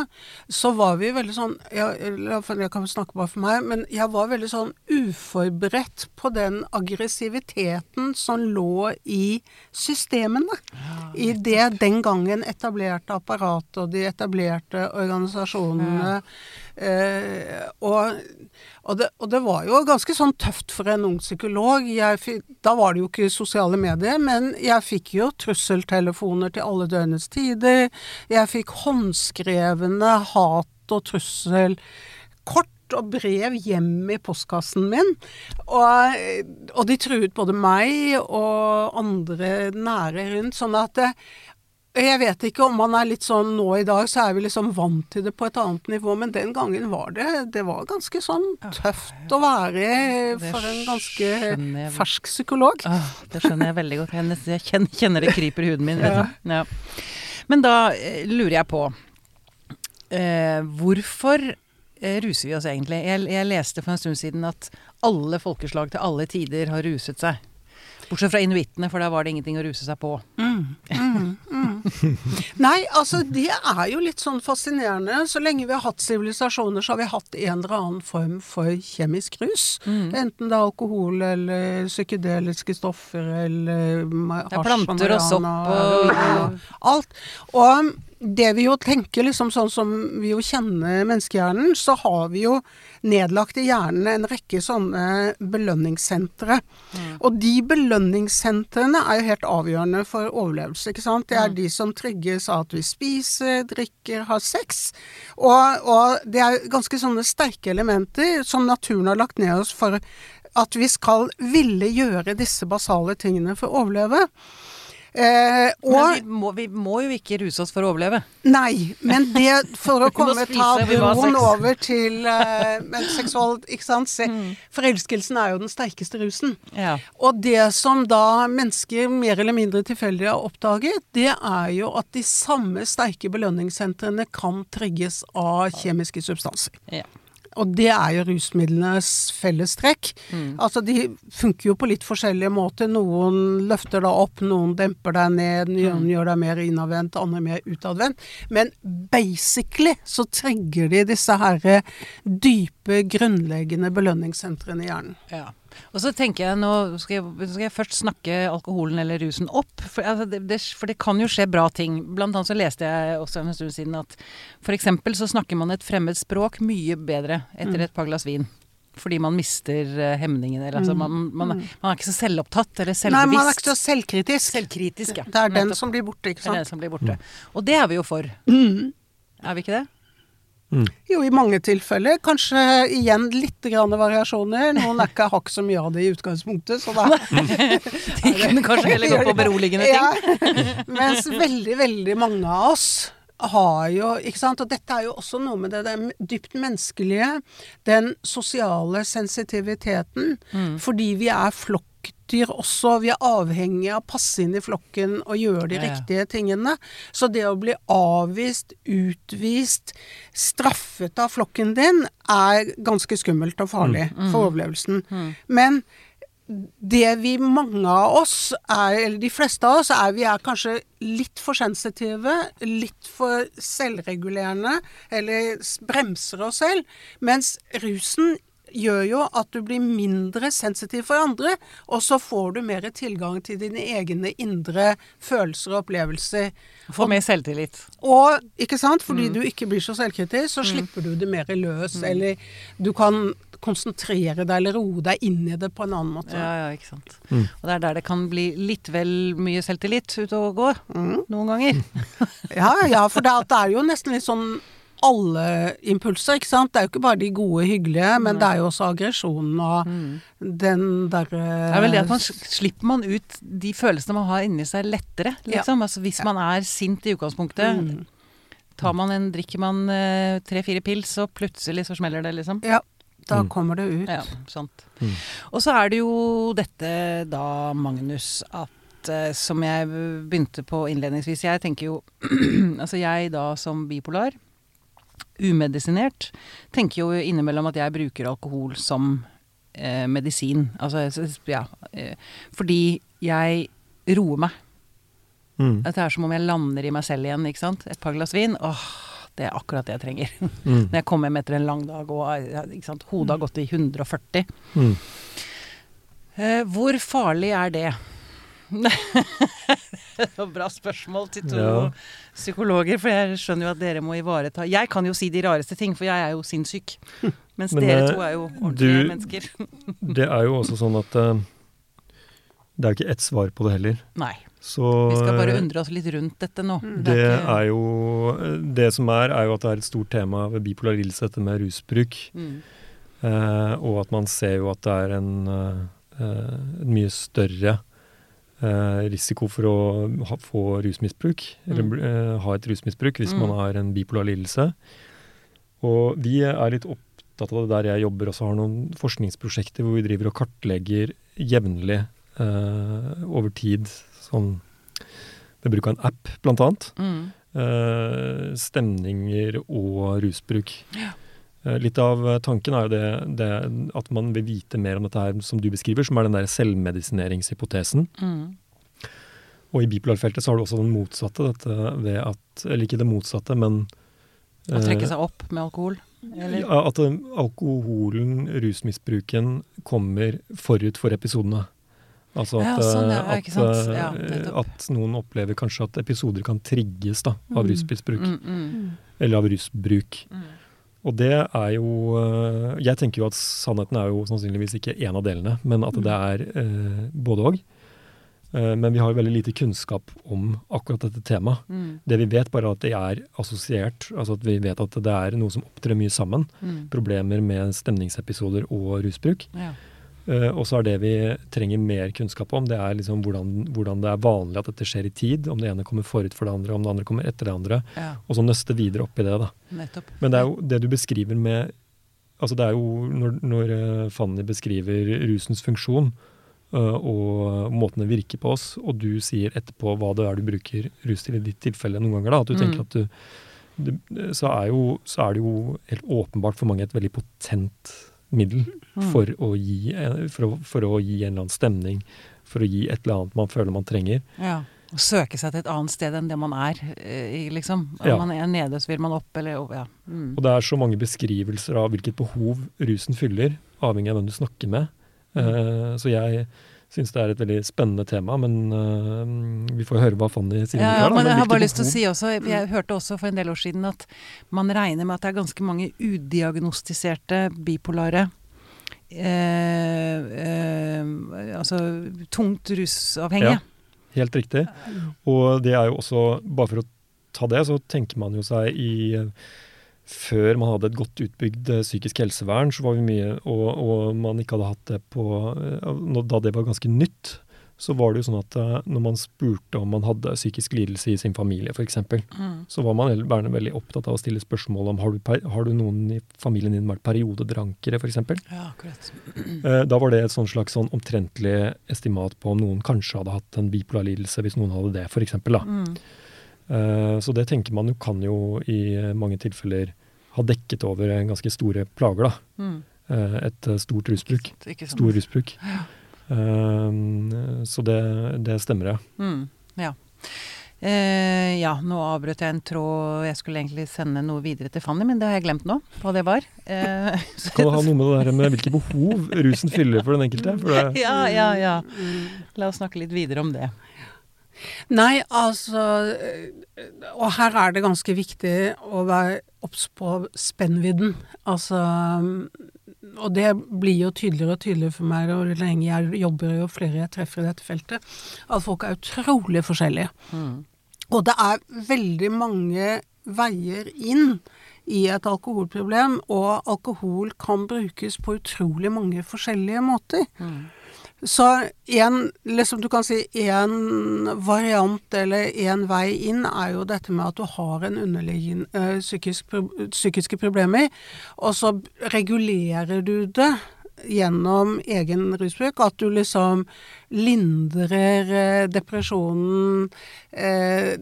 [0.49, 4.31] så var vi veldig sånn Jeg, jeg kan snakke bare for meg, men jeg var
[4.31, 9.41] veldig sånn uforberedt på den aggressiviteten som lå i
[9.73, 10.59] systemene.
[11.15, 16.21] I det den gangen etablerte apparatet og de etablerte organisasjonene.
[16.79, 18.21] Eh, og,
[18.85, 21.87] og, det, og det var jo ganske sånn tøft for en ung psykolog.
[21.91, 26.67] Jeg, fi- da var det jo ikke sosiale medier, men jeg fikk jo trusseltelefoner til
[26.67, 27.89] alle døgnets tider.
[28.31, 35.11] Jeg fikk håndskrevne hat- og trusselkort og brev hjem i postkassen min.
[35.67, 36.15] Og,
[36.73, 40.57] og de truet både meg og andre nære rundt.
[40.57, 41.11] Sånn at det,
[42.05, 44.71] jeg vet ikke om man er litt sånn nå i dag, så er vi liksom
[44.77, 48.21] vant til det på et annet nivå, men den gangen var det Det var ganske
[48.23, 49.89] sånn tøft å være
[50.43, 51.31] for en ganske
[51.97, 52.85] fersk psykolog.
[52.89, 54.15] Åh, det skjønner jeg veldig godt.
[54.19, 56.03] Jeg, kjenner, kjenner det kryper i huden min.
[56.03, 56.63] Ja.
[57.49, 58.83] Men da eh, lurer jeg på
[60.13, 63.01] eh, Hvorfor eh, ruser vi oss egentlig?
[63.07, 64.71] Jeg, jeg leste for en stund siden at
[65.07, 67.41] alle folkeslag til alle tider har ruset seg.
[68.09, 70.15] Bortsett fra inuittene, for da var det ingenting å ruse seg på.
[70.41, 72.17] Mm, mm, mm.
[72.65, 75.21] Nei, altså det er jo litt sånn fascinerende.
[75.29, 78.71] Så lenge vi har hatt sivilisasjoner, så har vi hatt en eller annen form for
[78.73, 79.67] kjemisk rus.
[79.85, 80.09] Mm.
[80.25, 86.61] Enten det er alkohol eller psykedeliske stoffer eller ma- Det er planter og sopp og-
[86.95, 87.19] alt.
[87.53, 92.43] Og det vi jo tenker, liksom sånn som vi jo kjenner menneskehjernen, så har vi
[92.45, 92.57] jo
[93.07, 96.59] nedlagt i hjernen en rekke sånne belønningssentre.
[97.23, 101.29] Og de belønningssentrene er jo helt avgjørende for overlevelse, ikke sant.
[101.31, 104.91] Det er de som trygges av at vi spiser, drikker, har sex.
[105.37, 110.01] Og, og det er ganske sånne sterke elementer som naturen har lagt ned oss for
[110.59, 114.27] at vi skal ville gjøre disse basale tingene for å overleve.
[115.13, 118.21] Eh, og vi må, vi må jo ikke ruse oss for å overleve.
[118.49, 122.79] Nei, men det for å komme tabuen over til eh,
[123.17, 124.11] seksual Ikke sant.
[124.13, 124.57] Se, Mm.
[124.75, 126.57] Forelskelsen er jo den sterkeste rusen.
[126.77, 126.99] Ja.
[127.25, 132.11] Og det som da mennesker mer eller mindre tilfeldig har oppdaget, det er jo at
[132.13, 136.77] de samme sterke belønningssentrene kan trigges av kjemiske substanser.
[136.93, 137.07] Ja.
[137.59, 140.13] Og det er jo rusmidlenes fellestrekk.
[140.33, 140.49] Mm.
[140.63, 142.91] Altså de funker jo på litt forskjellige måter.
[142.91, 146.09] Noen løfter deg opp, noen demper deg ned, noen Mm.
[146.13, 148.19] gjør deg mer innadvendt, andre mer utadvendt.
[148.51, 148.71] Men
[149.11, 151.83] basically så trigger de disse her
[152.25, 155.17] dype, grunnleggende belønningssentrene i hjernen.
[155.31, 155.51] Ja.
[155.93, 159.73] Og så tenker jeg nå skal jeg, skal jeg først snakke alkoholen eller rusen opp.
[159.85, 162.01] For, altså, det, det, for det kan jo skje bra ting.
[162.19, 164.17] Blant annet så leste jeg også en stund siden at
[164.63, 164.89] f.eks.
[165.19, 168.47] så snakker man et fremmed språk mye bedre etter et par glass vin.
[168.99, 170.21] Fordi man mister hemningen.
[170.21, 170.69] hemningene.
[170.69, 173.31] Eller, altså, man, man, man er ikke så selvopptatt eller selvbevisst.
[173.31, 174.55] Nei, man er ikke så selvkritisk.
[174.57, 175.27] Selvkritisk, ja.
[175.29, 176.57] Det er den som blir borte, ikke sant.
[176.57, 177.19] Det er den som blir borte.
[177.55, 178.27] Og det er vi jo for.
[178.51, 178.91] Mm.
[179.45, 179.85] Er vi ikke det?
[180.69, 180.85] Mm.
[181.09, 182.19] Jo, i mange tilfeller.
[182.25, 182.61] Kanskje
[182.93, 184.75] igjen litt grann variasjoner.
[184.77, 187.07] Noen er ikke, hakk som så mye av det i utgangspunktet, så da
[188.25, 189.95] De kunne kanskje heller gått på beroligende ting.
[189.97, 190.83] Ja.
[190.87, 192.89] Mens veldig, veldig mange av oss
[193.39, 194.61] har jo Ikke sant.
[194.61, 197.39] Og dette er jo også noe med det, det dypt menneskelige.
[197.87, 200.37] Den sosiale sensitiviteten.
[200.53, 200.77] Mm.
[200.83, 201.55] Fordi vi er
[202.29, 203.01] flokkdyr også.
[203.03, 205.95] Vi er avhengig av å passe inn i flokken og gjøre de Ja, ja.
[205.95, 206.77] riktige tingene.
[207.13, 209.93] Så det å bli avvist, utvist,
[210.35, 214.31] straffet av flokken din, er ganske skummelt og farlig Mm.
[214.33, 215.35] for overlevelsen.
[215.49, 215.83] Men
[216.81, 220.81] det vi mange av oss er, eller de fleste av oss, er vi er kanskje
[221.03, 224.81] litt for sensitive, litt for selvregulerende,
[225.11, 226.85] eller bremser oss selv.
[227.21, 228.39] Mens rusen
[228.75, 231.57] gjør jo at du blir mindre sensitiv for andre,
[231.89, 236.51] og så får du mer tilgang til dine egne indre følelser og opplevelser.
[236.93, 237.81] Får mer selvtillit.
[238.03, 239.07] Og, ikke sant, Mm.
[239.07, 242.37] fordi du ikke blir så selvkritisk, så slipper du det mer løs, eller
[242.81, 246.37] du kan konsentrere deg eller roe deg inn i det på en annen måte.
[246.39, 247.17] Ja, ja, ikke sant.
[247.31, 247.43] Mm.
[247.59, 250.69] Og det er der det kan bli litt vel mye selvtillit ute og gå.
[250.95, 251.25] Mm.
[251.29, 251.81] Noen ganger.
[252.55, 254.61] Ja, ja, for det, er- det er jo nesten litt sånn
[255.05, 256.73] alle impulser, ikke sant.
[256.73, 259.93] Det er jo ikke bare de gode, hyggelige, men det er jo også aggresjonen og
[260.65, 264.47] den derre Det er vel det at man slipper man ut de følelsene man har
[264.49, 265.83] inni seg lettere, liksom.
[265.87, 268.07] Altså hvis man er sint i utgangspunktet, Mm.
[268.79, 272.61] tar man en, drikker man eh, tre-fire pils, og plutselig så smeller det, liksom.
[272.65, 272.81] Ja,
[273.29, 273.49] da Mm.
[273.49, 274.09] kommer det ut.
[274.09, 274.85] Ja, sant.
[275.01, 275.15] Mm.
[275.53, 279.87] Og så er det jo dette da, Magnus, at eh, som jeg
[280.29, 282.03] begynte på innledningsvis Jeg tenker jo
[282.83, 284.33] Altså jeg da som bipolar,
[285.39, 286.31] umedisinert,
[286.75, 289.19] tenker jo innimellom at jeg bruker alkohol som
[289.73, 290.69] eh, medisin.
[290.81, 291.09] Altså
[291.49, 291.65] ja.
[291.93, 292.17] Eh,
[292.57, 293.69] fordi jeg
[294.19, 294.57] roer meg.
[295.59, 295.83] Mm.
[295.83, 297.87] Det er som om jeg lander i meg selv igjen, ikke sant.
[297.91, 298.55] Et par glass vin.
[298.63, 298.85] Åh,
[299.39, 300.35] det er akkurat det jeg trenger.
[300.69, 300.91] Mm.
[300.91, 303.05] Når jeg kommer hjem etter en lang dag og ikke sant?
[303.09, 304.51] hodet har gått i 140.
[304.77, 304.91] Mm.
[306.39, 307.89] Eh, hvor farlig er det?
[310.19, 311.91] det bra spørsmål til to Ja.
[312.35, 315.77] psykologer, for jeg skjønner jo at dere må ivareta Jeg kan jo si de rareste
[315.79, 316.97] ting, for jeg er jo sinnssyk.
[317.59, 319.49] Mens Men, dere eh, to er jo ordentlige du- mennesker.
[320.19, 321.39] Det er jo også sånn at uh,
[322.79, 323.97] det er ikke ett svar på det heller.
[324.21, 324.35] Nei.
[324.63, 326.81] Så Vi skal bare eh, undre oss litt rundt dette nå.
[327.03, 330.49] det ikke- er jo Det som er, er jo at det er et stort tema
[330.53, 332.19] ved bipolar lidelse, dette med rusbruk.
[332.35, 332.59] mm.
[333.19, 335.79] Uh, og at man ser jo at det er en, uh,
[336.23, 337.81] eh, en mye større
[338.61, 339.77] risiko for å
[340.27, 341.99] ha, få rusmisbruk, eller Mm.
[342.03, 343.39] eh, ha et rusmisbruk, hvis Mm.
[343.41, 344.75] man har en bipolar lidelse.
[345.83, 349.95] Og vi er litt opptatt av det der jeg jobber, også har noen forskningsprosjekter hvor
[349.95, 352.09] vi driver og kartlegger jevnlig
[352.41, 353.85] eh, over tid,
[354.21, 354.61] sånn
[355.63, 356.93] ved bruk av en app, blant annet.
[356.99, 357.33] Mm.
[357.57, 360.71] Uh, stemninger og rusbruk.
[360.95, 361.11] Eh,
[361.83, 363.49] Litt av eh, tanken er jo det, det
[363.99, 366.49] at man vil vite mer om dette her som du beskriver, som er den der
[366.49, 368.07] selvmedisineringshypotesen.
[368.23, 368.57] Mm.
[369.75, 373.07] Og i bipolarfeltet så har du også den motsatte, dette ved at Eller ikke det
[373.07, 373.83] motsatte, men
[374.73, 375.99] Å trekke eh, seg opp med alkohol?
[376.35, 376.63] Eller?
[376.65, 381.67] ja, At eh, alkoholen, rusmisbruken, kommer forut for episodene.
[382.39, 383.93] Altså Ja, at, sånn, ja, eh, at.
[383.99, 387.71] Ja, eh, at noen opplever kanskje at episoder kan trigges da, av Mm.
[387.73, 388.21] rusmisbruk.
[388.21, 390.25] Mm, mm, Eller av rusbruk.
[390.31, 390.49] mm.
[391.07, 395.15] Og det er jo øh, Jeg tenker jo at sannheten er jo sannsynligvis ikke én
[395.17, 397.61] av delene, men at det er eh, både òg.
[398.51, 401.59] men vi har veldig lite kunnskap om akkurat dette temaet.
[401.69, 404.07] Mm, Det vi vet, bare er at det er assosiert.
[404.17, 406.47] Altså at vi vet at det er noe som opptrer mye sammen.
[406.63, 406.89] mm.
[406.89, 409.45] Problemer med stemningsepisoder og rusbruk.
[409.53, 409.75] Ja.
[410.29, 411.13] Eh, og så er det vi
[411.55, 415.07] trenger mer kunnskap om, det er liksom hvordan, hvordan det er vanlig at dette skjer
[415.09, 415.49] i tid.
[415.49, 417.79] Om det ene kommer forut for det andre, om det andre kommer etter det andre.
[417.97, 419.49] ja, Og så nøste videre opp i det, da.
[419.83, 420.11] nettopp.
[420.21, 421.73] Men det er jo det du beskriver med
[422.39, 426.13] Altså det er jo når, når eh, Fanny beskriver rusens funksjon
[426.71, 430.45] øh, og måten det virker på oss, og du sier etterpå hva det er du
[430.47, 432.61] bruker rus til i ditt tilfelle noen ganger, da, at du Mm.
[432.63, 433.09] tenker at du
[433.83, 433.97] det,
[434.39, 437.93] så, er jo, så er det jo helt åpenbart for mange et veldig potent
[438.31, 438.65] middel
[438.99, 439.13] Mm.
[439.13, 442.01] for å, gi, eh, for, å, for å gi en eller annen stemning,
[442.43, 444.23] for å gi et eller annet man føler man trenger.
[444.43, 444.65] Ja.
[444.91, 447.85] Å søke seg til et annet sted enn det man er eh, i, liksom.
[448.01, 448.17] Om Ja.
[448.19, 449.85] man er nede, så vil man opp, eller ja.
[450.09, 450.33] Mm.
[450.37, 454.33] Og det er så mange beskrivelser av hvilket behov rusen fyller, avhengig av hvem du
[454.35, 454.89] snakker med.
[455.37, 456.47] Eh, så jeg
[456.93, 460.81] syns det er et veldig spennende tema, men uh, vi får høre hva Fanny sier.
[460.81, 463.29] Ja, ja, men jeg har bare lyst til å si også, jeg hørte også for
[463.29, 464.07] en del år siden at
[464.55, 468.29] man regner med at det er ganske mange udiagnostiserte bipolare
[469.13, 471.13] eh, eh,
[471.59, 471.79] Altså
[472.33, 473.59] tungt rusavhengige.
[473.59, 473.65] Ja.
[474.17, 474.65] Helt riktig.
[475.29, 476.89] Og det er jo også, bare for å
[477.37, 479.21] ta det, så tenker man jo seg i
[480.09, 484.17] før man hadde et godt utbygd eh, psykisk helsevern, så var vi mye Og, og
[484.17, 487.39] man ikke hadde hatt det på eh, Da det var ganske nytt,
[487.79, 491.13] så var det jo sånn at eh, når man spurte om man hadde psykisk lidelse
[491.13, 492.55] i sin familie, f.eks., mm.
[492.73, 495.21] så var man gjerne veldig opptatt av å stille spørsmål om har du,
[495.53, 498.19] har du noen i familien din vært periodedrankere, f.eks.
[498.49, 499.13] Ja, akkurat.
[499.93, 501.55] Da var det et sånn slags sånn omtrentlig
[501.93, 505.39] estimat på om noen kanskje hadde hatt en bipolar lidelse, hvis noen hadde det, f.eks.
[505.39, 505.93] Mm.
[506.69, 509.95] Eh, så det tenker man jo kan jo i mange tilfeller
[510.37, 512.63] ha dekket over ganske store plager, da.
[512.63, 512.77] Mm.
[513.09, 514.53] Eh, et eh, stort rusbruk.
[514.85, 515.57] Stor rusbruk.
[515.63, 515.81] Ja.
[517.65, 518.01] Så det,
[518.45, 518.99] det stemmer, ja.
[519.17, 519.49] Mm.
[519.81, 519.95] ja.
[520.79, 523.25] Eh, ja, nå avbrøt jeg en tråd.
[523.27, 526.13] Jeg skulle egentlig sende noe videre til Fanny, men det har jeg glemt nå, hva
[526.15, 526.47] det var.
[526.71, 527.25] Eh,
[527.57, 530.55] kan det ha noe med det der med hvilke behov rusen fyller for den enkelte?
[530.63, 530.85] For det...
[531.05, 531.75] Ja, ja, ja.
[532.61, 533.73] La oss snakke litt videre om det.
[534.95, 535.83] Nei, altså
[537.19, 541.17] Og her er det ganske viktig å være obs på spennvidden.
[541.49, 541.81] Altså
[543.19, 547.03] Og det blir jo tydeligere og tydeligere for meg og lenge jeg jobber, jo flere
[547.03, 548.11] jeg treffer i dette feltet,
[548.49, 550.11] at folk er utrolig forskjellige.
[550.33, 550.65] Mm.
[551.09, 552.89] Og det er veldig mange
[553.29, 554.41] veier inn
[554.89, 560.25] i et alkoholproblem, og alkohol kan brukes på utrolig mange forskjellige måter.
[560.41, 560.69] Mm.
[561.23, 567.11] Så en, liksom du kan si en variant eller en vei inn er jo dette
[567.11, 569.57] med at du har en underliggende øh, psykisk,
[569.91, 570.87] psykiske problemer,
[571.37, 571.75] og så
[572.15, 573.51] regulerer du det
[574.07, 575.81] gjennom egen rusbruk.
[575.81, 576.65] At du liksom
[577.11, 579.89] lindrer eh, depresjonen,
[580.31, 580.95] eh,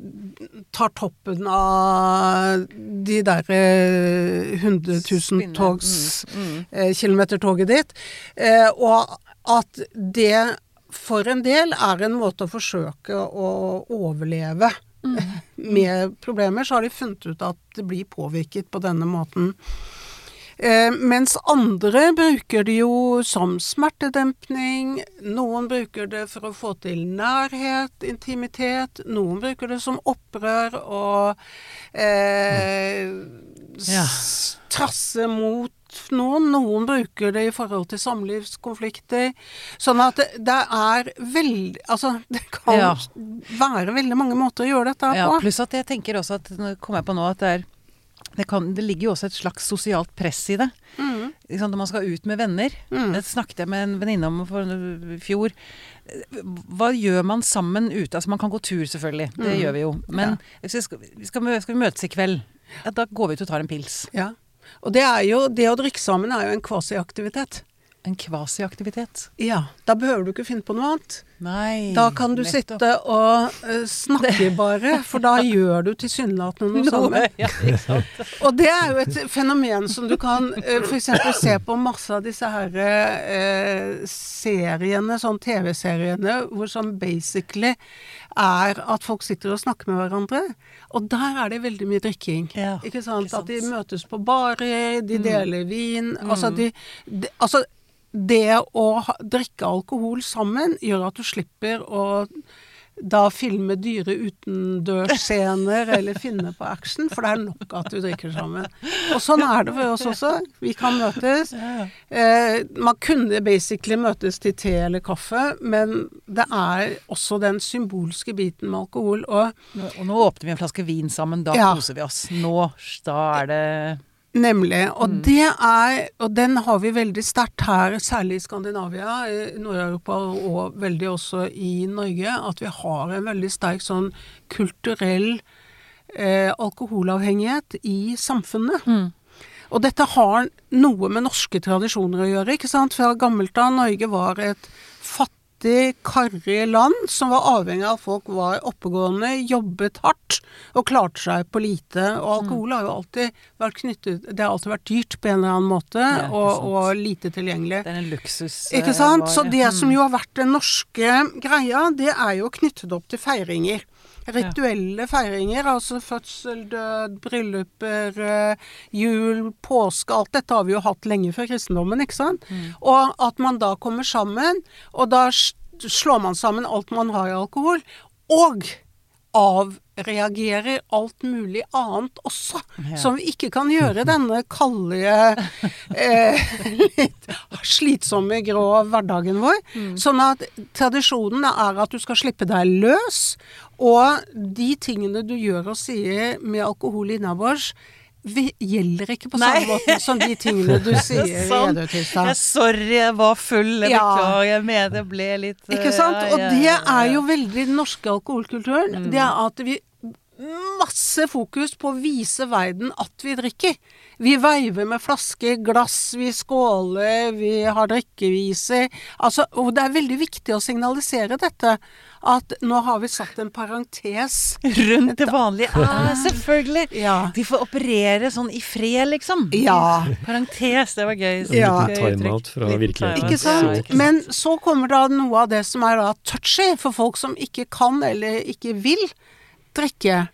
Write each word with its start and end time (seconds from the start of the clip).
tar 0.72 0.94
toppen 0.96 1.46
av 1.50 2.64
de 3.06 3.20
derre 3.26 3.60
eh, 3.60 4.56
100 4.62 5.02
000 5.10 5.52
togs, 5.56 6.24
mm, 6.32 6.42
mm. 6.42 6.64
Eh, 6.70 6.92
kilometertoget 6.94 7.72
ditt. 7.72 7.96
Eh, 8.36 8.68
og 8.72 9.18
at 9.46 9.82
det 9.94 10.56
for 10.92 11.28
en 11.28 11.42
del 11.42 11.74
er 11.74 12.06
en 12.06 12.16
måte 12.18 12.46
å 12.46 12.50
forsøke 12.50 13.16
å 13.16 13.50
overleve 13.92 14.70
mm. 15.06 15.18
med 15.76 16.16
problemer. 16.24 16.64
Så 16.64 16.78
har 16.78 16.86
de 16.86 16.94
funnet 16.94 17.26
ut 17.26 17.46
at 17.46 17.60
det 17.76 17.86
blir 17.86 18.08
påvirket 18.10 18.70
på 18.70 18.82
denne 18.84 19.08
måten. 19.08 19.54
Eh, 20.58 20.88
mens 20.90 21.36
andre 21.44 22.12
bruker 22.16 22.64
det 22.64 22.78
jo 22.78 23.20
som 23.26 23.58
smertedempning. 23.60 25.02
Noen 25.36 25.68
bruker 25.68 26.08
det 26.08 26.24
for 26.32 26.48
å 26.48 26.54
få 26.56 26.72
til 26.80 27.02
nærhet, 27.18 27.92
intimitet. 28.00 29.02
Noen 29.04 29.42
bruker 29.42 29.74
det 29.74 29.82
som 29.84 30.00
opprør 30.08 30.78
og 30.80 31.42
eh, 31.92 33.12
ja. 33.84 34.06
trasse 34.72 35.28
mot 35.28 35.75
noen. 36.14 36.50
Noen 36.52 36.86
bruker 36.88 37.34
det 37.34 37.46
i 37.48 37.54
forhold 37.54 37.88
til 37.92 38.00
samlivskonflikter. 38.02 39.32
Sånn 39.78 40.02
at 40.04 40.20
det, 40.20 40.28
det 40.46 40.58
er 40.78 41.12
veldig 41.18 41.84
Altså, 41.92 42.16
det 42.32 42.42
kan 42.52 42.78
ja. 42.78 42.90
være 43.60 43.94
veldig 43.96 44.18
mange 44.18 44.36
måter 44.38 44.66
å 44.66 44.70
gjøre 44.70 44.92
dette 44.92 45.12
på. 45.12 45.18
Ja, 45.18 45.30
pluss 45.42 45.62
at 45.62 45.74
jeg 45.76 45.86
tenker 45.88 46.18
også 46.20 46.40
at 46.40 46.52
Nå 46.56 46.74
kommer 46.82 47.02
jeg 47.02 47.08
på 47.08 47.16
nå 47.16 47.26
at 47.30 47.42
det 47.42 47.54
er 47.56 47.66
det, 48.36 48.44
kan, 48.44 48.74
det, 48.74 48.82
ligger 48.84 49.08
jo 49.08 49.12
også 49.14 49.28
et 49.30 49.36
slags 49.36 49.66
sosialt 49.70 50.10
press 50.16 50.40
i 50.52 50.58
det. 50.60 50.68
Mm. 50.98 51.32
Når 51.48 51.76
man 51.78 51.88
skal 51.88 52.08
ut 52.08 52.26
med 52.28 52.40
venner. 52.40 52.74
Mm. 52.90 53.14
Det 53.14 53.22
snakket 53.24 53.62
jeg 53.62 53.70
med 53.72 53.84
en 53.84 53.94
venninne 54.00 54.28
om 54.28 54.42
for 54.48 54.66
i 55.14 55.18
fjor. 55.22 55.54
Hva 56.76 56.90
gjør 56.96 57.24
man 57.26 57.44
sammen 57.46 57.88
ute? 57.92 58.16
Altså 58.16 58.32
Man 58.32 58.40
kan 58.42 58.52
gå 58.52 58.60
tur, 58.60 58.84
selvfølgelig. 58.84 59.30
Det 59.36 59.52
mm. 59.52 59.60
gjør 59.62 59.76
vi 59.76 59.84
jo. 59.84 59.92
Men 60.08 60.36
ja. 60.36 60.68
skal, 60.68 60.84
skal, 60.84 61.00
vi, 61.06 61.30
skal, 61.30 61.74
vi 61.74 61.80
møtes 61.80 62.04
i 62.04 62.12
kveld? 62.12 62.42
Ja, 62.82 62.92
da 62.92 63.06
går 63.08 63.30
vi 63.30 63.38
ut 63.38 63.46
og 63.46 63.50
tar 63.52 63.64
en 63.64 63.70
pils. 63.70 64.04
Ja. 64.16 64.32
Og 64.82 64.94
det 64.96 65.04
jo 65.28 65.46
Det 65.48 65.68
å 65.70 65.76
drikke 65.78 66.02
sammen 66.02 66.34
er 66.34 66.48
jo 66.48 66.56
en 66.56 66.64
kvasiaktivitet. 66.64 67.62
En 68.06 68.14
kvasiaktivitet? 68.14 69.30
Ja. 69.36 69.64
Da 69.84 69.96
behøver 69.98 70.22
du 70.24 70.30
ikke 70.30 70.44
finne 70.46 70.62
på 70.62 70.76
noe 70.76 70.92
annet. 70.92 71.16
Nei, 71.42 71.92
da 71.92 72.06
kan 72.16 72.36
du 72.36 72.44
nettopp. 72.44 72.78
sitte 72.78 72.90
og 73.12 73.56
uh, 73.66 73.82
snakke 73.90 74.46
bare, 74.56 75.00
for 75.04 75.20
da 75.20 75.34
gjør 75.44 75.88
du 75.88 75.90
tilsynelatende 75.98 76.84
noe 76.84 76.90
sammen. 76.94 77.26
Ja, 77.36 77.50
og 78.46 78.56
det 78.56 78.70
er 78.70 78.92
jo 78.92 79.02
et 79.02 79.18
fenomen 79.32 79.90
som 79.92 80.06
du 80.08 80.14
kan 80.22 80.48
uh, 80.54 80.62
eh, 80.62 80.86
f.eks. 80.86 81.10
se 81.40 81.58
på 81.66 81.76
masse 81.82 82.14
av 82.14 82.22
disse 82.24 82.48
her 82.54 82.78
uh, 82.78 84.06
seriene, 84.08 85.18
sånn 85.20 85.42
TV-seriene, 85.42 86.38
hvor 86.54 86.70
sånn 86.70 86.94
basically 87.02 87.74
er 88.36 88.80
at 88.86 89.04
folk 89.04 89.24
sitter 89.26 89.52
og 89.52 89.60
snakker 89.60 89.90
med 89.90 90.04
hverandre. 90.04 90.42
Og 90.96 91.08
der 91.10 91.42
er 91.42 91.52
det 91.52 91.62
veldig 91.64 91.88
mye 91.90 92.02
drikking. 92.04 92.50
Ja, 92.54 92.76
ikke, 92.84 93.02
sant? 93.02 93.26
ikke, 93.26 93.34
sant? 93.34 93.42
At 93.42 93.50
de 93.50 93.60
møtes 93.66 94.06
på 94.08 94.20
barer, 94.22 95.00
de 95.02 95.18
mm. 95.18 95.24
deler 95.24 95.68
vin. 95.68 96.12
Mm. 96.16 96.30
Altså, 96.30 96.52
de, 96.54 96.70
de, 97.04 97.32
altså, 97.40 97.64
det 98.16 98.56
å 98.56 98.86
drikke 99.20 99.68
alkohol 99.68 100.22
sammen 100.24 100.78
gjør 100.84 101.08
at 101.10 101.20
du 101.20 101.26
slipper 101.26 101.84
å 101.84 102.06
da 102.96 103.26
filme 103.28 103.74
dyre 103.76 104.14
utendørsscener 104.14 105.90
eller 105.98 106.16
finne 106.18 106.52
på 106.56 106.64
action, 106.64 107.10
for 107.12 107.26
det 107.26 107.32
er 107.34 107.42
nok 107.42 107.74
at 107.76 107.90
du 107.92 107.98
drikker 108.00 108.32
sammen. 108.32 108.64
Og 109.12 109.20
sånn 109.20 109.44
er 109.44 109.66
det 109.68 109.74
for 109.76 109.92
oss 109.92 110.06
også. 110.08 110.30
Vi 110.64 110.72
kan 110.76 110.96
møtes. 110.96 111.52
Eh, 111.52 112.62
man 112.80 112.96
kunne 113.04 113.42
basically 113.44 113.98
møtes 114.00 114.40
til 114.40 114.56
te 114.56 114.72
eller 114.86 115.04
kaffe, 115.04 115.44
men 115.60 116.08
det 116.24 116.48
er 116.48 116.96
også 117.12 117.40
den 117.42 117.60
symbolske 117.60 118.32
biten 118.36 118.72
med 118.72 118.86
alkohol. 118.86 119.26
Og, 119.28 119.52
og 119.92 120.02
nå 120.08 120.20
åpner 120.30 120.48
vi 120.48 120.56
en 120.56 120.62
flaske 120.64 120.86
vin 120.88 121.12
sammen, 121.12 121.44
da 121.44 121.56
ja. 121.58 121.70
koser 121.76 122.00
vi 122.00 122.06
oss. 122.06 122.24
Nå, 122.32 122.56
da 123.04 123.20
er 123.42 123.52
det 123.52 123.64
Nemlig. 124.36 124.82
Og 124.92 125.08
mm. 125.10 125.20
det 125.24 125.48
er 125.48 126.08
Og 126.22 126.32
den 126.36 126.58
har 126.66 126.80
vi 126.82 126.92
veldig 126.94 127.24
sterkt 127.24 127.64
her, 127.66 127.98
særlig 128.02 128.40
i 128.40 128.44
Skandinavia, 128.44 129.18
Nord-Europa 129.58 130.16
og 130.50 130.80
veldig 130.80 131.10
også 131.14 131.46
i 131.52 131.86
Norge, 131.90 132.32
at 132.50 132.60
vi 132.60 132.72
har 132.82 133.14
en 133.16 133.30
veldig 133.30 133.52
sterk 133.52 133.84
sånn 133.84 134.10
kulturell 134.52 135.38
eh, 136.14 136.52
alkoholavhengighet 136.52 137.78
i 137.82 138.16
samfunnet. 138.20 138.84
Mm. 138.86 139.08
Og 139.74 139.82
dette 139.82 140.04
har 140.14 140.50
noe 140.78 141.08
med 141.10 141.26
norske 141.26 141.60
tradisjoner 141.62 142.22
å 142.22 142.28
gjøre, 142.30 142.54
ikke 142.54 142.70
sant. 142.70 142.94
Fra 142.94 143.14
gammelt 143.18 143.56
av 143.58 143.74
Norge 143.74 144.10
var 144.12 144.38
et 144.42 144.68
fattig 145.66 145.94
fattig, 145.94 146.02
karrig 146.02 146.68
land 146.68 146.94
som 147.08 147.30
var 147.30 147.58
avhengig 147.58 147.84
av 147.86 147.94
at 147.94 148.00
folk 148.00 148.24
var 148.26 148.60
oppegående, 148.66 149.46
jobbet 149.48 149.98
hardt 150.02 150.40
og 150.74 150.86
klarte 150.86 151.20
seg 151.20 151.50
på 151.50 151.58
lite. 151.60 152.18
Og 152.20 152.26
mm. 152.26 152.36
alkohol 152.36 152.72
har 152.72 152.82
jo 152.82 152.92
alltid 152.92 153.40
vært 153.58 153.80
knyttet 153.80 154.28
Det 154.30 154.42
har 154.42 154.52
alltid 154.52 154.72
vært 154.72 154.86
dyrt 154.90 155.18
på 155.20 155.28
en 155.28 155.38
eller 155.38 155.56
annen 155.56 155.70
måte, 155.70 156.00
ja, 156.00 156.28
og, 156.30 156.68
og, 156.70 156.94
lite 156.96 157.30
tilgjengelig. 157.30 157.82
Det 157.84 157.92
er 157.92 158.00
en 158.00 158.10
luksus. 158.10 158.56
Ikke 158.76 158.94
sant? 158.94 159.28
Så 159.30 159.44
det 159.50 159.66
som 159.74 159.92
jo 159.92 160.02
har 160.04 160.12
vært 160.14 160.32
den 160.38 160.52
norske 160.54 161.20
greia, 161.42 161.90
det 161.96 162.12
er 162.12 162.38
jo 162.40 162.52
knyttet 162.52 162.92
opp 162.92 163.08
til 163.10 163.20
feiringer. 163.20 163.84
Rituelle 164.34 165.06
feiringer, 165.10 165.68
altså 165.70 166.00
fødsel, 166.02 166.64
død, 166.72 167.18
brylluper, 167.22 168.18
eh, 168.18 168.72
jul, 168.90 169.52
påske 169.62 170.14
Alt 170.14 170.32
dette 170.34 170.54
har 170.54 170.66
vi 170.66 170.74
jo 170.74 170.82
hatt 170.82 171.06
lenge 171.06 171.34
før 171.36 171.50
kristendommen, 171.52 172.02
ikke 172.02 172.18
sant? 172.18 172.48
Mm. 172.50 172.72
Og 172.82 173.14
at 173.22 173.38
man 173.42 173.60
da 173.62 173.74
kommer 173.78 174.06
sammen, 174.06 174.62
og 174.92 175.12
da 175.14 175.28
slår 175.30 176.22
man 176.24 176.38
sammen 176.38 176.66
alt 176.66 176.90
man 176.94 177.12
har 177.14 177.30
i 177.30 177.38
alkohol, 177.38 177.84
og 178.32 178.66
avreagerer 179.36 180.80
alt 180.94 181.24
mulig 181.26 181.62
annet 181.76 182.20
også, 182.26 182.60
ja. 182.90 182.98
som 183.00 183.18
vi 183.18 183.30
ikke 183.32 183.50
kan 183.54 183.70
gjøre 183.72 184.06
denne 184.08 184.42
kalde, 184.52 185.36
eh, 186.06 186.54
litt 186.96 187.28
slitsomme, 187.66 188.40
grå 188.46 188.64
hverdagen 188.90 189.40
vår. 189.42 189.60
Mm. 189.74 189.92
Sånn 190.00 190.22
at 190.24 190.46
tradisjonen 190.76 191.46
er 191.50 191.82
at 191.84 191.92
du 191.92 192.00
skal 192.02 192.18
slippe 192.20 192.48
deg 192.48 192.78
løs, 192.86 193.36
og 193.76 194.24
de 194.32 194.72
tingene 194.80 195.24
du 195.26 195.36
gjør 195.36 195.72
og 195.74 195.80
sier 195.80 196.40
med 196.40 196.64
alkohol 196.64 197.12
innabords, 197.18 197.72
gjelder 198.26 199.12
ikke 199.14 199.30
på 199.30 199.38
Nei. 199.38 199.50
samme 199.60 199.66
måte 199.76 199.96
som 200.02 200.18
de 200.18 200.34
tingene 200.34 200.78
du 200.82 200.90
sier. 201.06 201.22
Edith 201.22 201.94
Jeg, 201.94 202.04
Hystad. 202.06 202.32
sorry, 202.36 202.88
jeg 202.98 203.14
var 203.16 203.34
full. 203.38 203.82
Jeg 203.86 203.90
Ja. 203.94 204.00
beklager. 204.02 204.44
Jeg 204.50 204.64
mener 204.64 204.88
det 204.90 205.04
ble 205.08 205.28
litt 205.38 205.60
eh, 205.70 205.76
Ikke 205.78 205.92
sant? 205.94 206.16
ja, 206.16 206.32
Og 206.34 206.38
ja, 206.40 206.50
det 206.50 206.78
er 206.96 207.12
jo 207.14 207.22
veldig 207.28 207.66
den 207.70 207.76
norske 207.76 208.10
alkoholkulturen. 208.10 208.96
Mm. 209.06 209.10
Det 209.12 209.20
er 209.22 209.44
at 209.46 209.62
vi 209.64 209.78
Masse 210.36 211.24
fokus 211.32 211.72
på 211.80 211.88
å 211.92 211.96
vise 211.96 212.44
verden 212.50 212.90
at 213.00 213.24
vi 213.24 213.32
drikker. 213.38 213.76
Vi 214.20 214.34
veiver 214.40 214.84
med 214.88 215.00
flasker, 215.00 215.56
glass, 215.64 216.14
vi 216.16 216.28
skåler, 216.32 217.30
vi 217.36 217.62
har 217.64 217.88
drikkeviser. 217.88 218.88
Altså, 219.24 219.46
og 219.56 219.70
det 219.76 219.84
er 219.86 219.94
veldig 219.96 220.18
viktig 220.20 220.54
å 220.56 220.60
signalisere 220.60 221.38
dette. 221.40 221.76
At 222.26 222.52
nå 222.64 222.80
har 222.84 222.98
vi 223.00 223.08
satt 223.12 223.38
en 223.40 223.50
parentes. 223.54 224.36
Rundt 224.64 225.16
det 225.20 225.28
vanlige. 225.30 225.70
Ah, 225.80 226.12
selvfølgelig. 226.20 226.86
Ja. 227.00 227.16
Vi 227.36 227.44
får 227.46 227.64
operere 227.68 228.30
sånn 228.34 228.50
i 228.52 228.60
fred, 228.64 229.08
liksom. 229.14 229.46
Ja. 229.56 230.02
Parentes, 230.26 230.96
det 230.98 231.06
var 231.08 231.16
gøy. 231.16 231.44
En 231.46 231.56
Ja. 231.56 231.74
liten 231.86 232.18
timeout 232.20 232.48
fra 232.52 232.72
virkeligheten. 232.76 233.24
Ikke 233.24 233.38
sant? 233.40 233.92
Men 233.94 234.20
så 234.28 234.56
kommer 234.60 234.88
da 234.92 235.06
noe 235.12 235.44
av 235.44 235.48
det 235.52 235.64
som 235.68 235.84
er 235.86 235.96
da 236.02 236.12
touchy 236.24 236.74
for 236.80 236.92
folk 236.92 237.16
som 237.20 237.36
ikke 237.36 237.68
kan 237.72 238.02
eller 238.04 238.40
ikke 238.44 238.74
vil 238.74 239.06
drikke. 239.76 240.26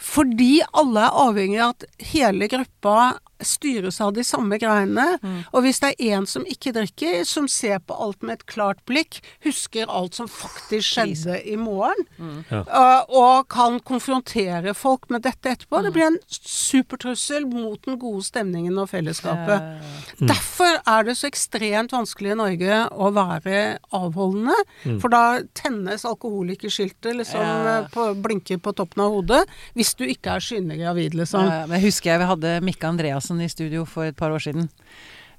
Fordi 0.00 0.62
alle 0.72 1.06
er 1.06 1.18
avhengig 1.24 1.60
av 1.60 1.74
at 1.74 2.06
hele 2.12 2.48
gruppa 2.50 2.96
styres 3.42 4.00
av 4.00 4.12
de 4.14 4.22
samme 4.24 4.58
greiene. 4.58 5.18
Mm. 5.22 5.44
Og 5.52 5.62
hvis 5.62 5.80
det 5.80 5.94
er 5.98 6.16
en 6.18 6.26
som 6.26 6.44
ikke 6.44 6.72
drikker, 6.76 7.24
som 7.24 7.48
ser 7.48 7.78
på 7.80 7.94
alt 8.00 8.22
med 8.22 8.38
et 8.40 8.46
klart 8.46 8.78
blikk, 8.86 9.20
husker 9.44 9.86
alt 9.88 10.14
som 10.14 10.28
faktisk 10.28 10.94
skjedde 10.94 11.40
i 11.46 11.56
morgen, 11.56 12.06
Ja. 12.50 12.62
øh, 12.64 13.04
og 13.10 13.48
kan 13.48 13.80
konfrontere 13.80 14.74
folk 14.74 15.08
med 15.10 15.22
dette 15.22 15.50
etterpå, 15.50 15.78
Mm. 15.80 15.84
det 15.84 15.92
blir 15.92 16.06
en 16.06 16.18
supertrussel 16.28 17.46
mot 17.46 17.80
den 17.86 17.98
gode 18.00 18.22
stemningen 18.26 18.76
og 18.78 18.88
fellesskapet. 18.90 19.60
Eh, 19.60 20.26
Derfor 20.30 20.80
er 20.86 21.02
det 21.06 21.16
så 21.18 21.28
ekstremt 21.30 21.92
vanskelig 21.94 22.32
i 22.32 22.38
Norge 22.38 22.80
å 22.92 23.10
være 23.16 23.78
avholdende. 23.96 24.54
For 25.00 25.08
da 25.12 25.40
tennes 25.54 26.04
alkoholikerskiltet 26.04 27.16
liksom 27.16 27.40
Ja. 27.40 27.78
eh, 27.80 27.88
på, 27.88 28.14
blinker 28.22 28.58
på 28.58 28.74
toppen 28.74 29.02
av 29.04 29.10
hodet. 29.12 29.46
Hvis 29.74 29.94
du 29.96 30.04
ikke 30.04 30.36
er 30.36 30.40
synlig 30.40 30.78
gravid, 30.80 31.14
liksom. 31.14 31.44
Ja, 31.48 31.66
men 31.66 31.80
jeg 31.80 31.90
husker 31.92 32.10
jeg 32.10 32.18
vi 32.20 32.26
hadde 32.26 32.60
Mikke 32.62 32.86
Andreassen 32.88 33.29
i 33.38 33.46
studio 33.52 33.86
for 33.86 34.10
et 34.10 34.18
par 34.18 34.34
år 34.34 34.42
siden. 34.42 34.66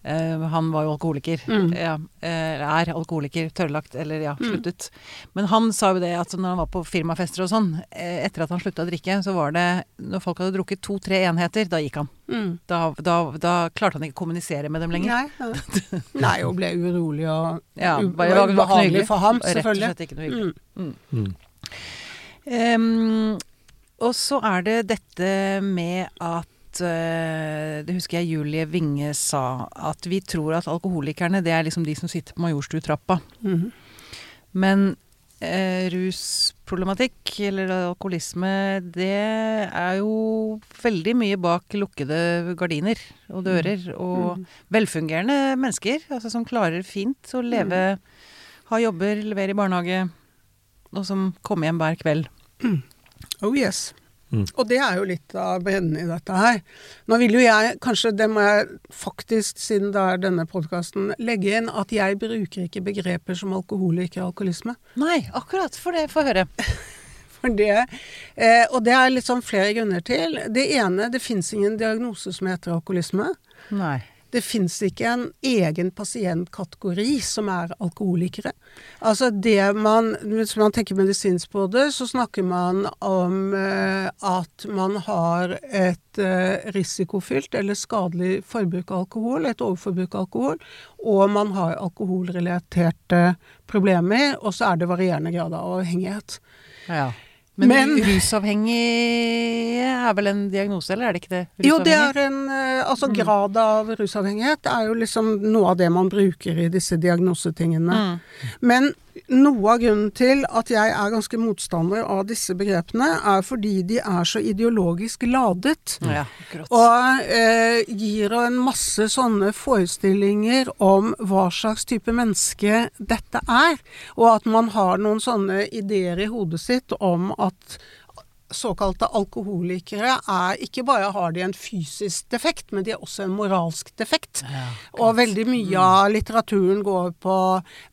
Uh, 0.02 0.48
han 0.50 0.72
var 0.74 0.88
jo 0.88 0.96
alkoholiker. 0.96 1.44
Mm. 1.46 1.68
Ja, 1.78 1.92
uh, 1.94 2.26
er 2.26 2.90
alkoholiker, 2.90 3.52
tørrlagt, 3.54 3.94
eller 3.94 4.24
ja, 4.24 4.32
sluttet. 4.40 4.88
Men 5.38 5.46
han 5.52 5.68
sa 5.78 5.92
jo 5.94 6.02
det 6.02 6.10
at 6.18 6.34
når 6.34 6.56
han 6.56 6.62
var 6.64 6.70
på 6.74 6.82
firmafester 6.90 7.44
og 7.46 7.52
sånn, 7.52 7.68
eh, 7.92 8.24
etter 8.26 8.48
at 8.48 8.56
han 8.56 8.64
slutta 8.64 8.82
å 8.82 8.90
drikke, 8.90 9.20
så 9.22 9.36
var 9.36 9.54
det 9.54 9.66
Når 10.02 10.24
folk 10.24 10.42
hadde 10.42 10.56
drukket 10.56 10.82
to-tre 10.82 11.20
enheter, 11.30 11.70
da 11.70 11.78
gikk 11.84 12.00
han. 12.02 12.10
Mm. 12.32 12.50
Da, 12.66 12.80
da, 12.98 13.18
da 13.38 13.54
klarte 13.78 14.00
han 14.00 14.08
ikke 14.08 14.18
å 14.18 14.22
kommunisere 14.24 14.72
med 14.74 14.82
dem 14.82 14.96
lenger. 14.96 15.14
Nei, 15.14 15.30
ja. 15.38 16.02
Nei, 16.26 16.36
og 16.48 16.58
ble 16.58 16.74
urolig 16.82 17.30
og 17.30 17.62
Ja, 17.78 18.00
bare- 18.02 18.48
ikke 18.48 18.58
ubehagelig 18.58 19.06
for 19.12 19.22
ham, 19.22 19.44
Rett 19.46 19.66
og 19.66 19.78
slett 19.78 20.06
ikke 20.08 20.18
noe 20.18 20.26
hyggelig. 20.26 20.54
Mm. 20.82 20.94
Mm. 21.14 21.32
Ehm, 22.58 23.38
og 24.02 24.16
så 24.18 24.40
er 24.50 24.66
det 24.66 24.78
dette 24.96 25.32
med 25.62 26.10
at 26.18 26.51
eh, 26.80 27.84
Det 27.84 27.94
husker 27.98 28.22
jeg 28.22 28.32
Julie 28.38 28.66
Winge 28.72 29.12
sa, 29.18 29.68
at 29.76 30.08
vi 30.08 30.22
tror 30.24 30.56
at 30.56 30.68
alkoholikerne 30.72 31.44
det 31.44 31.52
er 31.52 31.64
liksom 31.68 31.84
de 31.84 31.96
som 31.96 32.08
sitter 32.08 32.34
på 32.38 32.46
Majorstutrappa. 32.46 33.20
Mhm. 33.44 33.72
Men 34.54 34.96
eh, 35.42 35.90
rusproblematikk, 35.90 37.40
eller 37.48 37.72
alkoholisme, 37.90 38.80
det 38.94 39.10
er 39.74 39.96
jo 39.98 40.60
veldig 40.84 41.16
mye 41.18 41.38
bak 41.42 41.74
lukkede 41.74 42.54
gardiner 42.56 43.00
og 43.34 43.44
dører. 43.48 43.88
Og 43.98 44.38
Mhm. 44.38 44.46
velfungerende 44.72 45.58
mennesker, 45.58 46.00
altså 46.12 46.30
som 46.30 46.46
klarer 46.46 46.84
fint 46.86 47.24
å 47.34 47.42
leve, 47.42 47.98
ha 48.70 48.78
jobber, 48.78 49.16
levere 49.24 49.50
i 49.50 49.54
barnehage, 49.58 50.10
og 50.94 51.06
som 51.06 51.34
kommer 51.42 51.66
hjem 51.68 51.80
hver 51.80 51.98
kveld. 51.98 52.28
Oh 53.42 53.56
yes. 53.56 53.94
Mm. 54.32 54.46
Og 54.56 54.68
det 54.70 54.80
er 54.80 55.00
jo 55.00 55.08
litt 55.10 55.36
av 55.36 55.64
bredden 55.66 55.98
i 56.00 56.08
dette 56.08 56.38
her. 56.38 56.62
Nå 57.12 57.20
vil 57.22 57.36
jo 57.36 57.44
jeg, 57.44 57.76
kanskje 57.84 58.14
det 58.16 58.30
må 58.32 58.44
jeg 58.46 58.70
faktisk, 58.96 59.60
siden 59.60 59.92
det 59.96 60.06
er 60.14 60.24
denne 60.24 60.48
podkasten, 60.50 61.12
legge 61.20 61.58
inn 61.60 61.68
at 61.68 61.92
jeg 61.96 62.20
bruker 62.22 62.66
ikke 62.68 62.86
begreper 62.86 63.38
som 63.38 63.56
alkoholiker 63.58 64.24
og 64.24 64.32
alkoholisme. 64.32 64.78
Nei, 65.02 65.22
akkurat. 65.38 65.76
For 65.76 65.96
det, 65.96 66.08
få 66.14 66.26
høre. 66.28 66.48
For 67.42 67.54
det, 67.58 67.88
eh, 68.38 68.68
og 68.70 68.84
det 68.86 68.94
er 68.94 69.16
sånn 69.26 69.42
flere 69.42 69.74
grunner 69.74 70.04
til. 70.06 70.38
Det 70.54 70.68
ene, 70.78 71.10
det 71.10 71.24
fins 71.24 71.50
ingen 71.58 71.80
diagnose 71.80 72.30
som 72.36 72.52
heter 72.52 72.76
alkoholisme. 72.76 73.32
Nei. 73.74 73.98
Det 74.32 74.42
fins 74.44 74.78
ikke 74.86 75.08
en 75.08 75.24
egen 75.44 75.90
pasientkategori 75.92 77.18
som 77.26 77.50
er 77.52 77.74
alkoholikere. 77.84 78.54
Altså 79.00 79.30
det 79.32 79.74
man, 79.76 80.14
Hvis 80.22 80.56
man 80.60 80.72
tenker 80.72 80.96
medisinsk 80.96 81.52
på 81.52 81.68
det, 81.72 81.90
så 81.96 82.08
snakker 82.08 82.44
man 82.48 82.86
om 83.00 83.54
eh, 83.54 84.08
at 84.08 84.68
man 84.70 84.96
har 85.04 85.58
et 85.68 86.20
eh, 86.20 86.72
risikofylt 86.76 87.56
eller 87.60 87.76
skadelig 87.76 88.44
forbruk 88.48 88.92
av 88.92 89.06
alkohol, 89.06 89.46
et 89.46 89.64
overforbruk 89.64 90.16
av 90.16 90.26
alkohol, 90.26 90.62
og 91.04 91.26
man 91.34 91.52
har 91.58 91.76
alkoholrelaterte 91.82 93.36
problemer, 93.68 94.38
og 94.40 94.56
så 94.56 94.72
er 94.72 94.82
det 94.82 94.92
varierende 94.92 95.36
grad 95.36 95.56
av 95.58 95.76
avhengighet. 95.80 96.40
Ja. 96.88 97.12
Men, 97.56 97.68
Men- 97.68 98.04
rusavhengig 98.08 99.82
er 99.84 100.14
vel 100.16 100.28
en 100.32 100.50
diagnose, 100.50 100.94
eller 100.94 101.10
er 101.10 101.14
det 101.14 101.22
ikke 101.22 101.34
det? 101.36 101.68
Jo, 101.68 101.78
det 101.84 101.94
er 101.94 102.18
en 102.24 102.40
eh, 102.50 102.80
Altså 102.88 103.12
grad 103.12 103.58
av 103.60 103.92
rusavhengighet 104.00 104.66
er 104.72 104.88
jo 104.88 104.96
liksom 104.98 105.34
noe 105.52 105.74
av 105.74 105.78
det 105.78 105.92
man 105.94 106.10
bruker 106.10 106.58
i 106.58 106.70
disse 106.72 106.98
diagnosetingene. 106.98 108.00
Mm. 108.02 108.52
Men 108.62 108.92
noe 109.32 109.74
av 109.74 109.82
grunnen 109.82 110.12
til 110.16 110.44
at 110.50 110.72
jeg 110.72 110.92
er 110.96 111.12
ganske 111.14 111.40
motstander 111.40 112.04
av 112.04 112.26
disse 112.30 112.56
begrepene, 112.58 113.08
er 113.28 113.44
fordi 113.46 113.82
de 113.88 114.00
er 114.00 114.28
så 114.28 114.42
ideologisk 114.44 115.26
ladet. 115.28 115.98
Ja. 116.04 116.26
Og 116.68 117.32
eh, 117.32 117.82
gir 117.88 118.34
en 118.36 118.58
masse 118.62 119.08
sånne 119.12 119.52
forestillinger 119.56 120.72
om 120.84 121.14
hva 121.20 121.48
slags 121.54 121.88
type 121.90 122.14
menneske 122.16 122.88
dette 122.98 123.44
er. 123.48 123.80
Og 124.18 124.28
at 124.36 124.50
man 124.50 124.72
har 124.76 125.02
noen 125.02 125.22
sånne 125.24 125.66
ideer 125.68 126.20
i 126.20 126.30
hodet 126.32 126.62
sitt 126.64 126.96
om 127.00 127.32
at 127.48 127.80
såkalte 128.52 129.08
alkoholikere 129.16 130.18
er 130.28 130.58
Ikke 130.64 130.84
bare 130.84 131.12
har 131.16 131.32
de 131.32 131.44
en 131.46 131.54
fysisk 131.56 132.30
defekt, 132.34 132.72
men 132.72 132.84
de 132.84 132.92
har 132.92 133.04
også 133.04 133.24
en 133.26 133.36
moralsk 133.36 133.94
defekt. 134.00 134.44
Ja, 134.44 134.66
Og 135.00 135.16
veldig 135.20 135.46
mye 135.48 135.80
av 135.80 136.12
litteraturen 136.12 136.82
går 136.84 137.14
på 137.24 137.36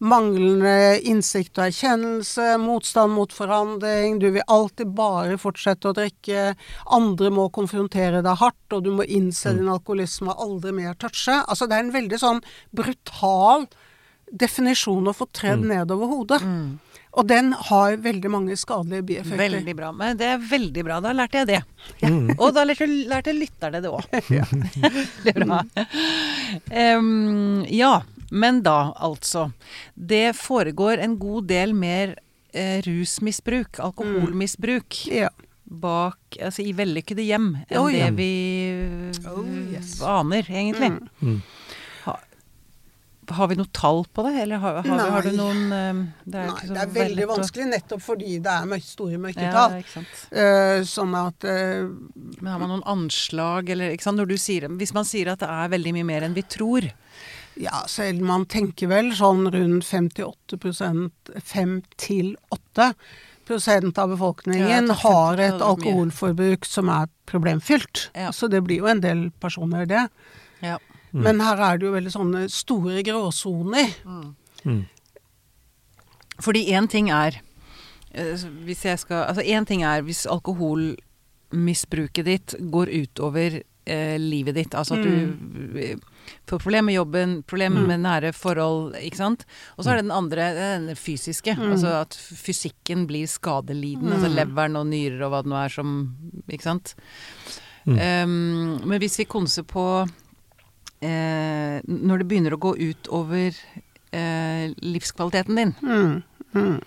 manglende 0.00 0.98
innsikt 1.06 1.58
og 1.58 1.68
erkjennelse, 1.68 2.56
motstand 2.58 3.14
mot 3.14 3.32
forandring, 3.32 4.18
du 4.18 4.30
vil 4.34 4.46
alltid 4.46 4.90
bare 4.98 5.38
fortsette 5.38 5.90
å 5.90 5.96
drikke, 5.96 6.54
andre 6.98 7.30
må 7.30 7.48
konfrontere 7.54 8.22
deg 8.26 8.40
hardt, 8.42 8.66
og 8.72 8.82
du 8.84 8.90
må 8.98 9.06
innse 9.06 9.54
din 9.54 9.70
alkoholisme 9.70 10.34
og 10.34 10.42
aldri 10.48 10.74
mer 10.74 10.98
touche. 10.98 11.38
Altså 11.46 11.68
det 11.68 11.78
er 11.78 11.87
en 11.87 11.94
veldig 11.94 12.18
sånn 12.18 12.42
brutal 12.74 13.68
definisjon 14.28 15.08
å 15.08 15.14
få 15.16 15.30
tredd 15.32 15.62
nedover 15.64 16.11
hodet. 16.11 16.42
Og 17.16 17.27
den 17.27 17.53
har 17.57 17.97
veldig 18.05 18.31
mange 18.31 18.57
skadelige 18.61 19.03
bieffekter. 19.09 19.40
Veldig 19.57 19.75
bra. 19.79 19.92
Men 19.97 20.16
det 20.21 20.27
er 20.29 20.38
veldig 20.51 20.85
bra. 20.85 20.99
Da 21.01 21.12
lærte 21.16 21.40
jeg 21.40 21.49
det. 21.49 21.62
Og 22.38 22.53
da 22.55 22.64
lærte, 22.68 22.87
lærte 23.09 23.33
lytterne 23.35 23.81
det 23.83 23.90
òg. 23.90 24.05
Veldig 24.29 25.35
bra. 25.42 25.62
Um, 26.99 27.64
ja, 27.68 28.03
men 28.31 28.62
da, 28.62 28.92
altså. 28.94 29.49
Det 29.94 30.37
foregår 30.37 30.99
en 31.03 31.16
god 31.18 31.49
del 31.51 31.73
mer 31.75 32.14
eh, 32.53 32.81
rusmisbruk, 32.87 33.81
alkoholmisbruk, 33.88 35.07
Ja. 35.12 35.31
bak 35.68 36.16
Altså 36.40 36.62
i 36.64 36.71
vellykkede 36.73 37.25
hjem 37.27 37.51
enn 37.68 37.77
Oh, 37.81 37.90
det 37.92 38.07
vi 38.16 38.29
Oh, 39.29 39.44
yes. 39.73 39.99
aner, 40.05 40.47
egentlig. 40.49 40.90
Mm. 41.21 41.40
Ha, 43.29 43.37
har 43.38 43.51
vi 43.51 43.59
noe 43.59 43.71
tall 43.77 44.05
på 44.14 44.25
det, 44.27 44.35
eller 44.43 44.62
har, 44.62 44.81
har, 44.87 45.03
har 45.14 45.27
du 45.27 45.33
noen 45.37 45.69
Det 46.25 46.41
er, 46.41 46.51
Nei, 46.51 46.69
det 46.71 46.83
er 46.83 46.93
veldig 46.95 47.29
vanskelig 47.31 47.69
nettopp 47.71 48.05
fordi 48.05 48.38
det 48.45 48.55
er 48.55 48.85
store 48.85 49.17
Ja, 49.17 49.23
mørketall. 49.27 49.77
sant. 49.93 50.25
Eh, 50.33 50.81
sånn 50.88 51.14
at 51.19 51.49
uh, 51.49 51.88
Men 52.38 52.53
har 52.53 52.62
man 52.62 52.73
noen 52.73 52.87
anslag, 52.88 53.71
eller 53.75 53.95
ikke 53.95 54.09
sant, 54.09 54.21
når 54.21 54.33
du 54.33 54.37
sier 54.41 54.69
Hvis 54.81 54.95
man 54.97 55.09
sier 55.09 55.33
at 55.33 55.45
det 55.45 55.51
er 55.53 55.73
veldig 55.77 55.95
mye 55.99 56.09
mer 56.09 56.27
enn 56.27 56.37
vi 56.37 56.47
tror 56.49 56.91
Ja, 57.59 57.85
selv 57.91 58.23
man 58.25 58.47
tenker 58.51 58.91
vel 58.93 59.12
sånn 59.19 59.49
rundt 59.53 59.88
58 59.88 60.61
5 61.53 61.81
til 61.99 62.37
8 62.55 62.93
prosent 63.49 63.99
av 63.99 64.12
befolkningen 64.12 64.91
ja, 64.93 64.97
har 65.03 65.41
et 65.41 65.62
alkoholforbruk 65.64 66.67
som 66.69 66.91
er 66.93 67.09
problemfylt. 67.29 68.09
Ja. 68.12 68.33
Så 68.33 68.49
det 68.53 68.61
blir 68.67 68.83
jo 68.83 68.91
en 68.93 69.01
del 69.05 69.29
personer, 69.41 69.87
det. 69.88 70.05
Ja. 70.64 70.77
Men 71.12 71.40
her 71.40 71.61
er 71.64 71.79
det 71.79 71.88
jo 71.88 71.94
veldig 71.94 72.12
sånne 72.12 72.44
store 72.53 73.03
gråsoner. 73.07 73.92
Mm. 74.64 74.83
Fordi 76.42 76.64
én 76.75 76.88
ting 76.90 77.11
er 77.11 77.40
eh, 78.12 78.47
hvis 78.66 78.85
jeg 78.87 78.99
skal 79.03 79.25
Altså 79.31 79.42
én 79.42 79.66
ting 79.66 79.83
er 79.87 80.05
hvis 80.07 80.27
alkoholmisbruket 80.31 82.29
ditt 82.29 82.55
går 82.61 82.92
utover 82.92 83.61
eh, 83.88 84.16
livet 84.21 84.55
ditt. 84.59 84.75
Altså 84.79 84.99
at 84.99 85.05
du 85.07 85.79
eh, 85.81 85.97
får 86.49 86.61
problemer 86.61 86.90
med 86.90 86.99
jobben, 86.99 87.42
problemer 87.49 87.87
med 87.88 88.05
nære 88.05 88.33
forhold, 88.37 88.97
ikke 89.01 89.21
sant. 89.21 89.47
Og 89.77 89.85
så 89.85 89.92
er 89.92 89.99
det 89.99 90.07
den 90.09 90.18
andre, 90.18 90.51
er 90.53 90.79
den 90.85 90.99
fysiske. 90.99 91.57
Altså 91.57 91.94
at 92.03 92.14
fysikken 92.14 93.07
blir 93.09 93.27
skadelidende. 93.31 94.14
Altså 94.18 94.31
leveren 94.33 94.79
og 94.79 94.87
nyrer 94.92 95.25
og 95.25 95.35
hva 95.35 95.42
det 95.44 95.53
nå 95.55 95.59
er 95.62 95.75
som 95.75 95.99
Ikke 96.49 96.68
sant. 96.71 96.94
Um, 97.88 98.85
men 98.85 98.99
hvis 99.01 99.16
vi 99.16 99.25
konser 99.25 99.64
på 99.64 100.05
eh, 101.00 101.78
Når 101.84 102.22
det 102.22 102.28
begynner 102.28 102.54
å 102.54 102.62
gå 102.62 102.74
ut 102.76 103.11
over 103.14 103.52
eh, 104.12 104.70
livskvaliteten 104.82 105.61
din 105.61 105.74
Mm. 105.82 106.22
Mm. 106.54 106.80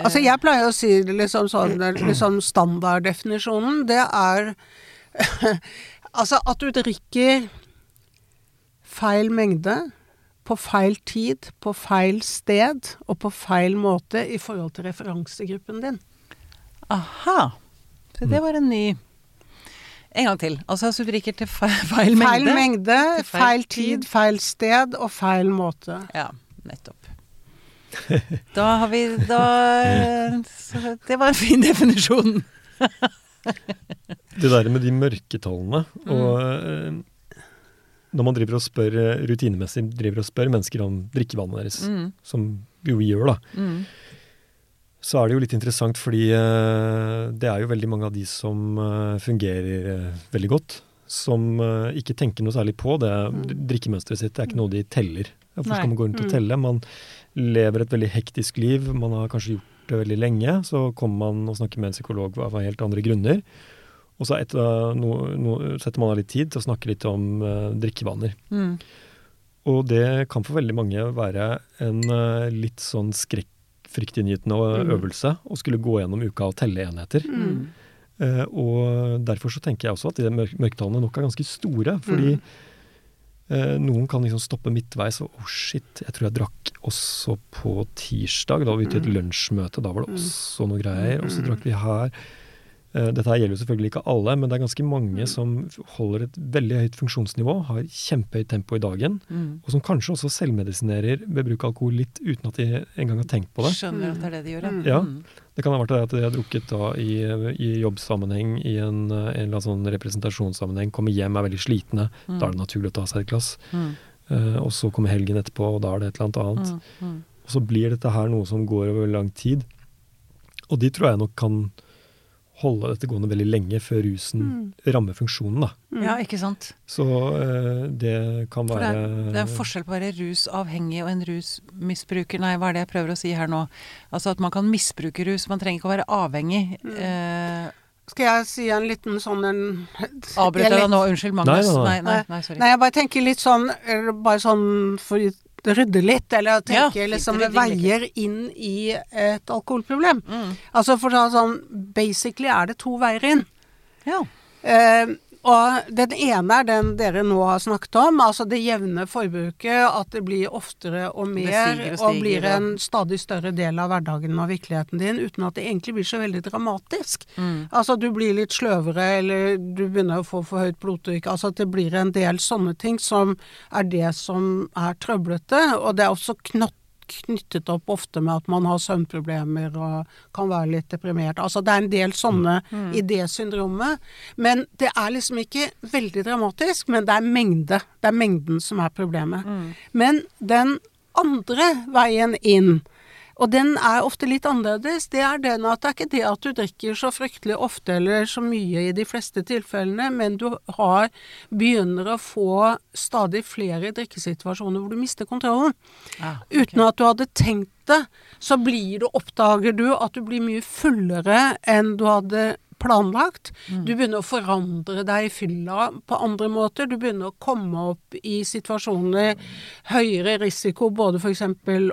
Altså, 0.00 0.20
jeg 0.22 0.40
pleier 0.40 0.68
å 0.68 0.74
si 0.74 1.02
det 1.04 1.14
liksom 1.16 1.48
sånn 1.50 1.76
liksom 1.98 2.40
Standarddefinisjonen, 2.44 3.84
det 3.88 4.02
er 4.02 4.54
Altså 6.20 6.40
at 6.48 6.62
du 6.62 6.70
drikker 6.74 7.48
feil 8.90 9.30
mengde 9.30 9.76
på 10.50 10.56
feil 10.58 10.96
tid, 11.06 11.52
på 11.62 11.70
feil 11.76 12.18
sted 12.26 12.94
og 13.06 13.20
på 13.22 13.30
feil 13.30 13.76
måte 13.78 14.24
i 14.26 14.38
forhold 14.42 14.72
til 14.74 14.88
referansegruppen 14.88 15.78
din. 15.84 16.00
Aha. 16.90 17.52
Så 18.18 18.26
det 18.26 18.40
var 18.42 18.58
en 18.58 18.66
ny 18.72 18.96
En 20.18 20.26
gang 20.26 20.38
til. 20.42 20.56
Altså 20.68 20.90
drikker 21.06 21.36
til 21.38 21.46
feil, 21.46 21.74
feil 21.86 22.16
mengde. 22.18 22.26
Feil 22.26 22.48
mengde, 22.56 22.98
feil 23.22 23.42
feil 23.42 23.62
tid. 23.64 24.00
tid, 24.00 24.08
feil 24.10 24.40
sted 24.42 24.96
og 24.98 25.10
feil 25.14 25.50
måte. 25.54 26.00
Ja, 26.16 26.28
nettopp. 26.66 26.96
Da 28.56 28.64
har 28.82 28.88
vi 28.92 29.00
Da 29.26 29.40
Det 31.08 31.16
var 31.18 31.28
en 31.32 31.38
fin 31.38 31.62
definisjon. 31.62 32.36
Det 34.40 34.50
der 34.52 34.68
med 34.70 34.82
de 34.84 34.92
mørketallene 34.94 35.80
og 36.06 36.36
eh, 36.42 36.98
Når 38.14 38.26
man 38.26 38.34
driver 38.36 38.58
og 38.58 38.62
spør 38.64 38.94
eh, 38.98 39.24
rutinemessig 39.30 39.84
driver 39.96 40.22
og 40.22 40.26
spør 40.28 40.50
mennesker 40.52 40.82
om 40.84 41.00
drikkevannet 41.14 41.60
deres, 41.62 41.80
Mm. 41.88 42.12
som 42.26 42.46
jo 42.86 42.96
vi 42.98 43.10
gjør, 43.12 43.32
da, 43.32 43.36
Mm. 43.54 43.84
Så 45.00 45.16
er 45.20 45.28
det 45.28 45.36
jo 45.36 45.40
litt 45.42 45.56
interessant 45.56 45.96
fordi 45.96 46.26
eh, 46.36 47.30
det 47.32 47.48
er 47.48 47.62
jo 47.62 47.70
veldig 47.70 47.88
mange 47.88 48.08
av 48.10 48.14
de 48.14 48.26
som 48.28 48.76
eh, 48.76 49.16
fungerer 49.24 49.88
eh, 49.94 50.08
veldig 50.34 50.50
godt, 50.52 50.80
som 51.10 51.58
ikke 51.98 52.14
tenker 52.14 52.44
noe 52.46 52.54
særlig 52.54 52.76
på 52.78 52.94
det. 53.02 53.10
Drikkemønsteret 53.50 54.20
sitt 54.20 54.36
det 54.36 54.44
er 54.44 54.46
ikke 54.46 54.58
noe 54.60 54.70
de 54.70 54.84
teller. 54.86 55.32
Hvorfor 55.56 55.74
skal 55.74 55.88
man 55.90 55.98
gå 55.98 56.06
rundt 56.06 56.20
og 56.22 56.28
Mm. 56.28 56.30
telle? 56.30 56.58
Man 56.62 56.78
lever 57.34 57.82
et 57.82 57.90
veldig 57.96 58.10
hektisk 58.14 58.60
liv, 58.62 58.86
man 58.94 59.16
har 59.18 59.32
kanskje 59.32 59.56
gjort 59.56 59.90
det 59.90 59.98
veldig 60.04 60.18
lenge. 60.22 60.54
Så 60.68 60.94
kommer 60.94 61.26
man 61.26 61.50
og 61.50 61.58
snakker 61.58 61.82
med 61.82 61.90
en 61.90 61.96
psykolog 61.98 62.38
av 62.38 62.54
helt 62.62 62.84
andre 62.86 63.02
grunner. 63.02 63.42
Og 64.20 64.28
så 64.28 64.38
etter, 64.38 64.94
no, 64.94 65.16
no, 65.34 65.56
setter 65.82 65.98
man 65.98 66.12
av 66.12 66.20
litt 66.20 66.30
tid 66.30 66.52
til 66.52 66.60
å 66.60 66.66
snakke 66.68 66.92
litt 66.92 67.04
om 67.08 67.42
uh, 67.42 67.72
drikkevaner. 67.74 68.36
Mm. 68.54 68.78
Og 69.66 69.82
det 69.90 70.28
kan 70.30 70.46
for 70.46 70.60
veldig 70.60 70.76
mange 70.78 71.08
være 71.16 71.58
en 71.82 72.04
uh, 72.06 72.46
litt 72.54 72.78
sånn 72.78 73.10
skrekkfryktinngytende 73.10 73.58
Mm. 74.84 74.90
øvelse 74.96 75.36
å 75.50 75.56
skulle 75.58 75.78
gå 75.82 75.98
gjennom 76.00 76.22
uka 76.24 76.46
og 76.48 76.56
telle 76.56 76.86
enheter. 76.86 77.26
Mm. 77.26 77.66
Eh, 78.20 78.44
og 78.52 79.24
derfor 79.24 79.48
så 79.50 79.60
tenker 79.64 79.88
jeg 79.88 79.96
også 79.96 80.08
at 80.12 80.16
de 80.22 80.30
mørk 80.30 80.56
mørketallene 80.60 81.00
nok 81.00 81.16
er 81.18 81.22
ganske 81.28 81.44
store. 81.48 81.98
Fordi 82.04 82.34
Mm. 82.36 82.40
eh, 83.50 83.78
noen 83.78 84.06
kan 84.08 84.22
liksom 84.22 84.38
stoppe 84.38 84.70
midtveis 84.70 85.20
og 85.22 85.30
oh 85.40 85.46
shit, 85.48 86.02
jeg 86.04 86.12
tror 86.14 86.28
jeg 86.28 86.34
drakk 86.38 86.72
også 86.86 87.38
på 87.50 87.86
tirsdag. 87.96 88.64
Da 88.64 88.70
var 88.70 88.76
vi 88.78 88.86
ute 88.86 88.98
i 89.00 89.02
et 89.02 89.10
lunsjmøte, 89.14 89.82
da 89.82 89.90
var 89.92 90.04
det 90.06 90.10
Mm. 90.14 90.20
også 90.20 90.68
noe 90.68 90.78
greier. 90.82 91.22
Og 91.24 91.30
så 91.30 91.42
drakk 91.44 91.64
vi 91.64 91.72
her. 91.72 92.10
Eh, 92.92 93.12
Dette 93.14 93.36
gjelder 93.38 93.54
jo 93.54 93.58
selvfølgelig 93.60 93.90
ikke 93.92 94.02
alle, 94.10 94.32
men 94.36 94.48
det 94.50 94.56
er 94.56 94.62
ganske 94.64 94.82
mange 94.82 95.26
som 95.30 95.50
holder 95.96 96.24
et 96.26 96.38
veldig 96.56 96.78
høyt 96.80 96.96
funksjonsnivå, 96.98 97.54
har 97.68 97.82
kjempehøyt 97.86 98.48
tempo 98.50 98.74
i 98.74 98.82
dagen, 98.82 99.20
Mm. 99.30 99.60
og 99.64 99.70
som 99.70 99.80
kanskje 99.80 100.16
også 100.16 100.30
selvmedisinerer 100.34 101.22
ved 101.28 101.44
bruk 101.46 101.62
av 101.64 101.70
alkohol 101.70 101.94
litt 102.00 102.18
uten 102.24 102.46
at 102.50 102.56
de 102.58 102.84
engang 102.98 103.18
har 103.22 103.28
tenkt 103.30 103.54
på 103.54 103.62
det. 103.62 103.70
Skjønner 103.78 104.10
at 104.10 104.18
det 104.18 104.26
er 104.26 104.30
det 104.30 104.44
de 104.44 104.50
gjør, 104.56 104.66
Mm. 104.72 104.84
Ja. 104.86 105.00
Mm. 105.02 105.22
Det 105.54 105.62
kan 105.64 105.72
ha 105.72 105.78
vært 105.84 105.88
det 105.94 106.02
at 106.02 106.10
de 106.10 106.22
har 106.22 106.30
drukket 106.34 106.66
da 106.68 106.92
i, 106.98 107.10
i 107.62 107.80
jobbsammenheng, 107.82 108.58
i 108.64 108.76
en, 108.78 109.10
en 109.10 109.28
eller 109.28 109.60
annen 109.60 109.60
sånn 109.60 109.86
representasjonssammenheng, 109.92 110.90
kommer 110.90 111.12
hjem, 111.12 111.36
er 111.36 111.46
veldig 111.48 111.60
slitne, 111.62 112.10
da 112.26 112.46
er 112.46 112.50
det 112.54 112.58
naturlig 112.58 112.90
å 112.90 112.98
ta 113.00 113.04
seg 113.06 113.20
et 113.22 113.28
glass. 113.28 113.56
Mm. 113.72 113.90
Uh, 114.30 114.56
og 114.62 114.70
så 114.70 114.90
kommer 114.94 115.10
helgen 115.10 115.36
etterpå, 115.36 115.74
og 115.76 115.82
da 115.82 115.94
er 115.94 115.98
det 116.00 116.08
et 116.08 116.20
eller 116.20 116.26
annet 116.30 116.42
annet. 116.66 116.82
Mm. 117.00 117.06
Mm. 117.08 117.22
Og 117.44 117.50
så 117.50 117.60
blir 117.66 117.90
dette 117.90 118.10
her 118.14 118.28
noe 118.28 118.46
som 118.46 118.66
går 118.66 118.90
over 118.92 119.06
lang 119.10 119.30
tid. 119.34 119.64
Og 120.70 120.78
de 120.78 120.90
tror 120.90 121.10
jeg 121.10 121.18
nok 121.18 121.34
kan 121.36 121.70
holde 122.60 122.90
dette 122.92 123.08
gående 123.08 123.28
veldig 123.30 123.46
lenge 123.48 123.80
før 123.80 124.02
rusen 124.04 124.44
rammer 124.92 125.16
funksjonen, 125.16 125.64
da. 125.64 125.70
Ja, 126.04 126.14
ikke 126.22 126.38
sant. 126.40 126.70
Så 126.88 127.04
uh, 127.08 127.86
det 127.88 128.14
kan 128.52 128.68
For 128.68 128.76
det 128.80 128.90
være 128.90 129.02
er, 129.06 129.16
det 129.32 129.40
er 129.40 129.46
en 129.46 129.54
forskjell 129.56 129.84
på 129.86 129.92
å 129.92 129.96
være 129.96 130.12
rusavhengig 130.20 131.02
og 131.04 131.10
en 131.14 131.24
rusmisbruker. 131.30 132.42
Nei, 132.42 132.54
hva 132.60 132.70
er 132.70 132.78
det 132.78 132.84
jeg 132.86 132.92
prøver 132.94 133.14
å 133.14 133.18
si 133.18 133.32
her 133.36 133.50
nå? 133.50 133.64
Altså 134.12 134.34
at 134.34 134.40
man 134.44 134.52
kan 134.54 134.68
misbruke 134.70 135.24
rus, 135.28 135.48
man 135.50 135.60
trenger 135.62 135.80
ikke 135.80 135.90
å 135.90 135.94
være 135.96 136.08
avhengig. 136.20 136.64
Eh, 136.84 137.68
Skal 138.10 138.26
jeg 138.26 138.46
si 138.50 138.64
en 138.74 138.88
liten 138.90 139.20
sånn 139.22 139.44
en 139.46 139.60
Avbryter 140.40 140.80
deg 140.80 140.88
nå? 140.90 141.04
Unnskyld, 141.12 141.36
Magnus. 141.38 141.68
Nei, 141.76 142.00
nei, 142.02 142.16
Nei, 142.18 142.22
nei. 142.32 142.40
sorry. 142.42 142.58
Nei, 142.58 142.70
jeg 142.72 142.80
bare 142.82 142.96
tenker 142.96 143.22
litt 143.22 143.42
sånn 143.42 143.68
Bare 144.24 144.40
sånn 144.42 144.64
for 144.98 145.22
rydde 145.66 146.02
litt, 146.04 146.32
eller 146.32 146.58
Ja, 146.58 146.60
tenke 146.60 147.04
litt 147.04 147.16
liksom 147.16 147.40
veier 147.54 148.06
inn 148.18 148.50
i 148.56 148.92
et 148.94 149.50
alkoholproblem. 149.50 150.22
Mm. 150.26 150.52
Altså 150.72 150.96
for 151.00 151.12
å 151.12 151.24
ta 151.24 151.32
sånn 151.34 151.56
Basically 151.94 152.48
er 152.48 152.70
det 152.70 152.78
to 152.80 152.96
veier 153.00 153.24
inn. 153.32 153.44
Ja. 154.08 154.22
Eh, 154.62 155.16
og 155.40 155.92
den 155.96 156.12
ene 156.12 156.58
er 156.60 156.66
den 156.68 156.90
dere 156.98 157.22
nå 157.24 157.38
har 157.48 157.62
snakket 157.64 157.96
om, 157.96 158.20
altså 158.20 158.44
det 158.48 158.58
jevne 158.60 159.06
forbruket. 159.08 159.86
At 159.88 160.12
det 160.12 160.20
blir 160.26 160.52
oftere 160.52 161.06
og 161.10 161.30
mer, 161.32 161.48
stiger 161.48 161.96
og 161.96 162.08
og, 162.10 162.18
blir 162.20 162.46
en 162.50 162.66
stadig 162.80 163.20
større 163.22 163.52
del 163.56 163.80
av 163.80 163.88
hverdagen 163.92 164.36
og 164.36 164.50
virkeligheten 164.50 165.00
din, 165.00 165.20
uten 165.20 165.46
at 165.48 165.56
det 165.56 165.64
egentlig 165.64 165.96
blir 165.96 166.08
så 166.10 166.20
veldig 166.20 166.44
dramatisk. 166.50 167.24
Mm. 167.36 167.70
Altså 167.70 167.96
du 167.96 168.10
blir 168.12 168.36
litt 168.36 168.52
sløvere, 168.52 169.06
eller 169.22 169.56
du 169.56 169.86
begynner 169.86 170.20
å 170.20 170.28
få 170.28 170.42
for 170.44 170.66
høyt 170.66 170.80
blodtrykk. 170.82 171.30
Altså 171.32 171.54
at 171.54 171.60
det 171.62 171.70
blir 171.72 171.96
en 171.96 172.12
del 172.12 172.42
sånne 172.42 172.76
ting 172.76 173.00
som 173.00 173.38
er 173.72 173.88
det 173.88 174.12
som 174.18 174.68
er 174.76 174.98
trøblete. 175.00 175.62
Og 175.80 175.96
det 175.96 176.04
er 176.04 176.12
også 176.12 176.36
knott 176.52 176.76
knyttet 177.12 177.68
opp 177.72 177.90
ofte 177.92 178.22
med 178.24 178.40
at 178.40 178.50
man 178.52 178.66
har 178.68 178.80
søvnproblemer 178.82 179.74
og 179.76 180.06
kan 180.36 180.50
være 180.50 180.70
litt 180.76 180.88
deprimert. 180.92 181.38
Altså 181.38 181.62
det 181.64 181.72
er 181.72 181.82
en 181.84 181.90
del 181.92 182.14
sånne 182.16 182.60
i 182.96 183.02
det 183.02 183.24
syndromet. 183.32 184.00
Men 184.36 184.66
det 184.80 184.92
er 184.94 185.10
liksom 185.14 185.42
ikke 185.42 185.70
veldig 185.92 186.24
dramatisk, 186.26 186.88
men 186.88 187.06
det 187.08 187.16
er 187.16 187.26
mengde. 187.26 187.80
Det 188.00 188.08
er 188.10 188.16
mengden 188.16 188.60
som 188.60 188.80
er 188.80 188.94
problemet. 188.94 189.44
Men 189.92 190.22
den 190.38 190.78
andre 191.18 191.72
veien 191.90 192.36
inn, 192.42 192.80
og 193.40 193.48
den 193.54 193.72
er 193.80 194.04
ofte 194.04 194.28
litt 194.28 194.44
annerledes, 194.48 195.08
det 195.12 195.22
er 195.24 195.40
den 195.40 195.64
at 195.64 195.80
det 195.80 195.88
er 195.88 195.96
ikke 195.96 196.10
det 196.12 196.22
at 196.28 196.44
du 196.44 196.52
drikker 196.56 196.98
så 196.98 197.10
fryktelig 197.14 197.56
ofte 197.56 197.96
eller 197.96 198.28
så 198.28 198.42
mye 198.44 198.86
i 198.90 198.94
de 198.96 199.06
fleste 199.08 199.42
tilfellene, 199.48 200.10
men 200.12 200.36
du 200.40 200.50
har, 200.76 201.08
begynner 201.48 202.12
å 202.12 202.18
få 202.20 202.76
stadig 202.92 203.42
flere 203.48 203.94
drikkesituasjoner 203.96 204.82
hvor 204.82 204.92
du 204.92 205.00
mister 205.00 205.28
kontrollen. 205.28 205.72
Ja, 206.20 206.36
Uten 206.52 206.84
at 206.84 207.00
du 207.00 207.06
hadde 207.08 207.30
tenkt 207.32 207.72
det, 207.88 208.02
så 208.38 208.60
blir 208.60 209.00
du, 209.00 209.08
oppdager 209.16 209.72
du 209.76 209.88
at 209.96 210.14
du 210.14 210.20
blir 210.26 210.44
mye 210.44 210.64
fullere 210.64 211.54
enn 211.68 211.96
du 211.96 212.04
hadde 212.10 212.50
planlagt. 212.80 213.52
Du 213.68 213.92
begynner 213.94 214.20
å 214.20 214.26
forandre 214.26 215.04
deg 215.06 215.28
i 215.28 215.32
fylla 215.32 215.90
på 216.08 216.18
andre 216.20 216.48
måter. 216.52 216.88
Du 216.90 216.96
begynner 217.00 217.30
å 217.30 217.36
komme 217.38 217.90
opp 217.92 218.16
i 218.22 218.40
situasjoner 218.46 219.36
høyere 219.90 220.36
risiko 220.40 220.90
både 220.94 221.20
f.eks. 221.20 221.42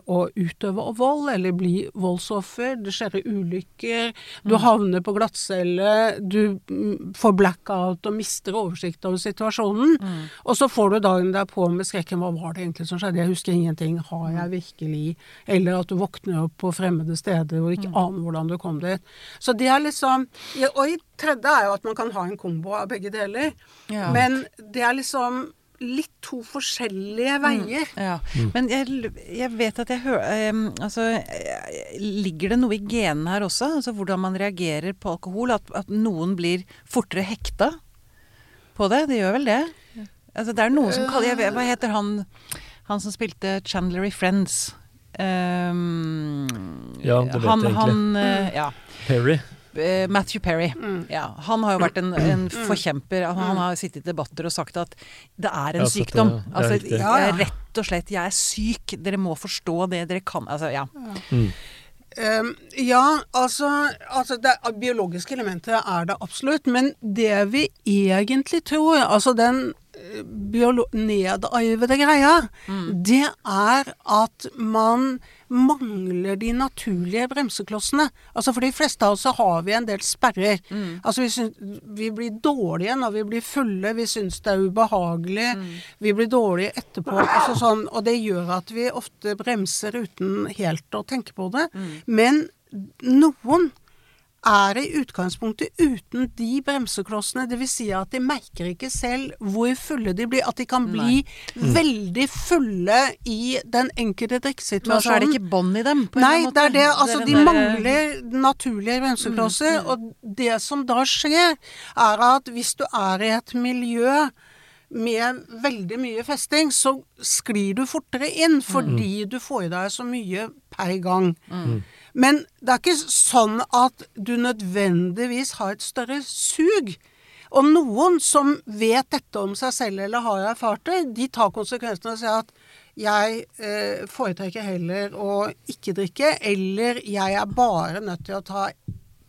å 0.06 0.20
utøve 0.36 0.88
vold 0.98 1.32
eller 1.34 1.56
bli 1.58 1.88
voldsoffer. 1.94 2.78
Det 2.84 2.94
skjer 2.96 3.20
ulykker. 3.26 4.14
Du 4.48 4.58
havner 4.62 5.04
på 5.06 5.14
glattcelle. 5.18 6.18
Du 6.22 6.58
mm, 6.70 7.14
får 7.18 7.36
blackout 7.38 8.08
og 8.08 8.18
mister 8.18 8.58
oversikt 8.58 9.06
over 9.08 9.22
situasjonen. 9.22 9.98
Og 10.46 10.58
så 10.58 10.70
får 10.72 10.96
du 10.96 11.00
dagen 11.04 11.34
derpå 11.36 11.70
med 11.74 11.88
skrekken 11.88 12.22
Hva 12.22 12.32
var 12.36 12.56
det 12.56 12.66
egentlig 12.66 12.88
som 12.90 13.02
skjedde? 13.02 13.22
Jeg 13.22 13.34
husker 13.34 13.54
ingenting. 13.54 13.98
Har 14.10 14.30
jeg 14.32 14.54
virkelig 14.56 15.18
Eller 15.46 15.80
at 15.82 15.90
du 15.90 15.98
våkner 16.00 16.46
opp 16.46 16.58
på 16.62 16.72
fremmede 16.76 17.18
steder 17.18 17.62
og 17.62 17.74
ikke 17.76 17.92
aner 17.92 18.24
hvordan 18.24 18.52
du 18.52 18.58
kom 18.62 18.80
dit. 18.84 19.04
Så 19.40 19.54
det 19.58 19.70
er 19.72 19.84
liksom 19.84 20.28
Og 20.78 20.94
i 20.94 20.98
tredje 21.20 21.52
er 21.52 21.68
jo 21.68 21.76
at 21.78 21.86
man 21.88 21.98
kan 21.98 22.12
ha 22.14 22.26
en 22.28 22.40
kombo 22.40 22.76
av 22.78 22.90
begge 22.92 23.12
deler. 23.14 23.54
Ja. 23.92 24.12
Men 24.16 24.44
det 24.58 24.84
er 24.86 24.98
liksom 24.98 25.48
litt 25.84 26.10
to 26.26 26.40
forskjellige 26.46 27.36
veier. 27.44 27.90
Ja. 28.02 28.18
Men 28.56 28.70
jeg, 28.72 29.12
jeg 29.38 29.50
vet 29.60 29.82
at 29.84 29.92
jeg 29.94 30.02
hører 30.08 30.56
Altså, 30.82 31.06
eh, 31.22 31.98
ligger 32.02 32.56
det 32.56 32.60
noe 32.64 32.74
i 32.78 32.82
genene 32.82 33.36
her 33.36 33.46
også? 33.46 33.76
Altså 33.78 33.94
hvordan 33.94 34.24
man 34.24 34.38
reagerer 34.40 34.98
på 34.98 35.14
alkohol? 35.14 35.54
At, 35.54 35.70
at 35.78 35.92
noen 35.94 36.34
blir 36.40 36.66
fortere 36.82 37.26
hekta 37.30 37.76
på 38.78 38.90
det? 38.94 39.04
Det 39.12 39.22
gjør 39.22 39.38
vel 39.38 39.50
det? 39.50 39.62
Altså, 40.38 40.54
det 40.54 40.66
er 40.66 40.74
noen 40.74 40.94
som 40.94 41.08
kaller 41.10 41.34
jeg, 41.34 41.54
Hva 41.54 41.66
heter 41.66 41.94
han 41.94 42.12
Han 42.90 43.02
som 43.02 43.14
spilte 43.14 43.60
Chandler 43.66 44.06
i 44.08 44.14
Friends? 44.14 44.76
Um, 45.18 46.46
Ja, 47.02 47.24
det 47.26 47.40
vet 47.42 47.50
han, 47.50 47.64
jeg 47.66 47.74
egentlig. 47.74 47.78
Han, 47.78 48.02
uh, 48.18 48.50
ja. 48.54 48.68
Perry. 49.08 49.40
Eh, 49.80 50.08
Matthew 50.10 50.42
Perry. 50.44 50.70
Ja, 51.10 51.26
han 51.48 51.64
har 51.64 51.78
jo 51.78 51.82
vært 51.86 51.98
en, 52.02 52.14
en 52.18 52.46
forkjemper. 52.50 53.26
Han, 53.30 53.38
han 53.52 53.58
har 53.62 53.76
sittet 53.80 54.04
i 54.04 54.10
debatter 54.12 54.46
og 54.50 54.54
sagt 54.56 54.78
at 54.78 54.96
det 55.38 55.50
er 55.52 55.78
en 55.80 55.82
Jeg 55.82 55.88
har 55.88 55.94
sykdom. 55.96 56.30
det. 56.30 56.44
Det 56.44 56.54
er 56.54 56.62
Altså, 56.62 56.78
jeg 56.88 57.00
Ja, 57.00 57.16
ja. 57.22 57.32
er 57.32 57.42
rett 57.46 57.82
og 57.82 57.86
slett 57.90 58.12
Jeg 58.12 58.26
er 58.26 58.38
syk. 58.38 58.98
Dere 59.06 59.18
må 59.22 59.36
forstå 59.38 59.90
det. 59.94 60.04
Dere 60.10 60.22
kan 60.26 60.48
Altså, 60.48 60.72
ja. 60.74 60.86
Um, 62.18 62.56
ja, 62.82 63.20
altså, 63.38 63.68
altså 64.10 64.38
det 64.42 64.56
biologiske 64.82 65.36
elementet 65.36 65.76
er 65.78 66.08
det 66.10 66.16
absolutt, 66.24 66.66
men 66.66 66.88
det 67.02 67.44
vi 67.52 67.68
egentlig 67.86 68.64
tror, 68.66 69.04
altså 69.06 69.36
den 69.38 69.74
nedarvede 70.94 71.98
greia, 72.00 72.34
det 72.94 73.26
er 73.46 73.94
at 74.04 74.48
man 74.56 75.20
mangler 75.48 76.36
de 76.36 76.52
naturlige 76.52 77.28
bremseklossene. 77.32 78.10
Altså 78.36 78.52
for 78.56 78.66
de 78.66 78.72
fleste 78.76 79.06
av 79.08 79.16
oss 79.16 79.24
så 79.24 79.32
har 79.38 79.64
vi 79.64 79.76
en 79.78 79.88
del 79.88 80.04
sperrer. 80.04 80.60
Altså 81.04 81.24
vi, 81.24 81.30
syns, 81.32 81.56
vi 81.98 82.12
blir 82.12 82.36
dårlige 82.44 82.98
når 83.00 83.16
vi 83.16 83.24
blir 83.32 83.46
fulle, 83.46 83.94
vi 83.96 84.08
syns 84.10 84.42
det 84.44 84.54
er 84.54 84.66
ubehagelig, 84.68 85.50
vi 86.04 86.14
blir 86.14 86.28
dårlige 86.32 86.76
etterpå. 86.76 87.16
Altså 87.24 87.56
sånn, 87.60 87.88
og 87.88 88.04
det 88.08 88.18
gjør 88.20 88.58
at 88.60 88.72
vi 88.76 88.90
ofte 88.92 89.38
bremser 89.40 89.96
uten 89.96 90.48
helt 90.58 90.96
å 90.96 91.06
tenke 91.08 91.36
på 91.38 91.50
det. 91.56 91.70
Men 92.06 92.48
noen 93.02 93.72
er 94.48 94.80
i 94.80 94.86
utgangspunktet 95.02 95.76
uten 95.82 96.30
de 96.40 96.62
bremseklossene. 96.66 97.46
Dvs. 97.52 97.74
Si 97.78 97.88
at 97.96 98.12
de 98.14 98.22
merker 98.24 98.72
ikke 98.72 98.90
selv 98.94 99.36
hvor 99.44 99.74
fulle 99.80 100.14
de 100.18 100.28
blir. 100.30 100.46
At 100.48 100.58
de 100.62 100.68
kan 100.70 100.88
bli 100.92 101.22
veldig 101.56 102.28
fulle 102.32 103.00
i 103.28 103.58
den 103.66 103.92
enkelte 104.00 104.40
Men 104.88 105.02
så 105.04 105.16
er 105.16 105.24
det 105.24 105.30
ikke 105.34 105.50
bånd 105.52 105.78
i 105.78 105.84
dem, 105.86 106.08
Nei, 106.16 106.46
det 106.54 106.64
er 106.64 106.74
det. 106.74 106.88
Altså, 106.88 107.22
de 107.28 107.36
mangler 107.36 108.18
naturlige 108.32 109.02
bremseklosser. 109.04 109.80
Og 109.86 110.12
det 110.22 110.62
som 110.64 110.86
da 110.88 111.04
skjer, 111.08 111.58
er 111.98 112.28
at 112.32 112.52
hvis 112.54 112.76
du 112.80 112.86
er 112.94 113.24
i 113.24 113.34
et 113.38 113.54
miljø 113.58 114.30
med 114.90 115.42
veldig 115.64 115.98
mye 116.00 116.24
festing, 116.24 116.72
så 116.72 116.94
sklir 117.20 117.76
du 117.76 117.84
fortere 117.90 118.30
inn 118.46 118.62
fordi 118.64 119.26
du 119.28 119.36
får 119.44 119.66
i 119.66 119.72
deg 119.74 119.92
så 119.92 120.06
mye 120.08 120.48
per 120.72 120.94
gang. 121.04 121.34
Men 122.18 122.42
det 122.60 122.74
er 122.74 122.82
ikke 122.82 123.12
sånn 123.14 123.62
at 123.76 124.08
du 124.16 124.34
nødvendigvis 124.42 125.56
har 125.60 125.76
et 125.76 125.86
større 125.86 126.18
sug. 126.26 126.96
Og 127.54 127.70
noen 127.70 128.18
som 128.24 128.58
vet 128.66 129.08
dette 129.14 129.40
om 129.40 129.54
seg 129.56 129.76
selv 129.76 130.04
eller 130.08 130.26
har 130.26 130.50
erfart 130.52 130.84
det, 130.90 130.98
de 131.16 131.30
tar 131.32 131.54
konsekvensene 131.56 132.16
og 132.16 132.20
sier 132.20 132.42
at 132.42 132.52
jeg 132.98 133.44
eh, 133.62 134.04
foretrekker 134.10 134.66
heller 134.66 135.14
å 135.14 135.46
ikke 135.70 135.94
drikke, 136.00 136.34
eller 136.42 137.00
jeg 137.06 137.38
er 137.38 137.58
bare 137.58 138.02
nødt 138.04 138.26
til 138.26 138.40
å 138.40 138.46
ta 138.46 138.68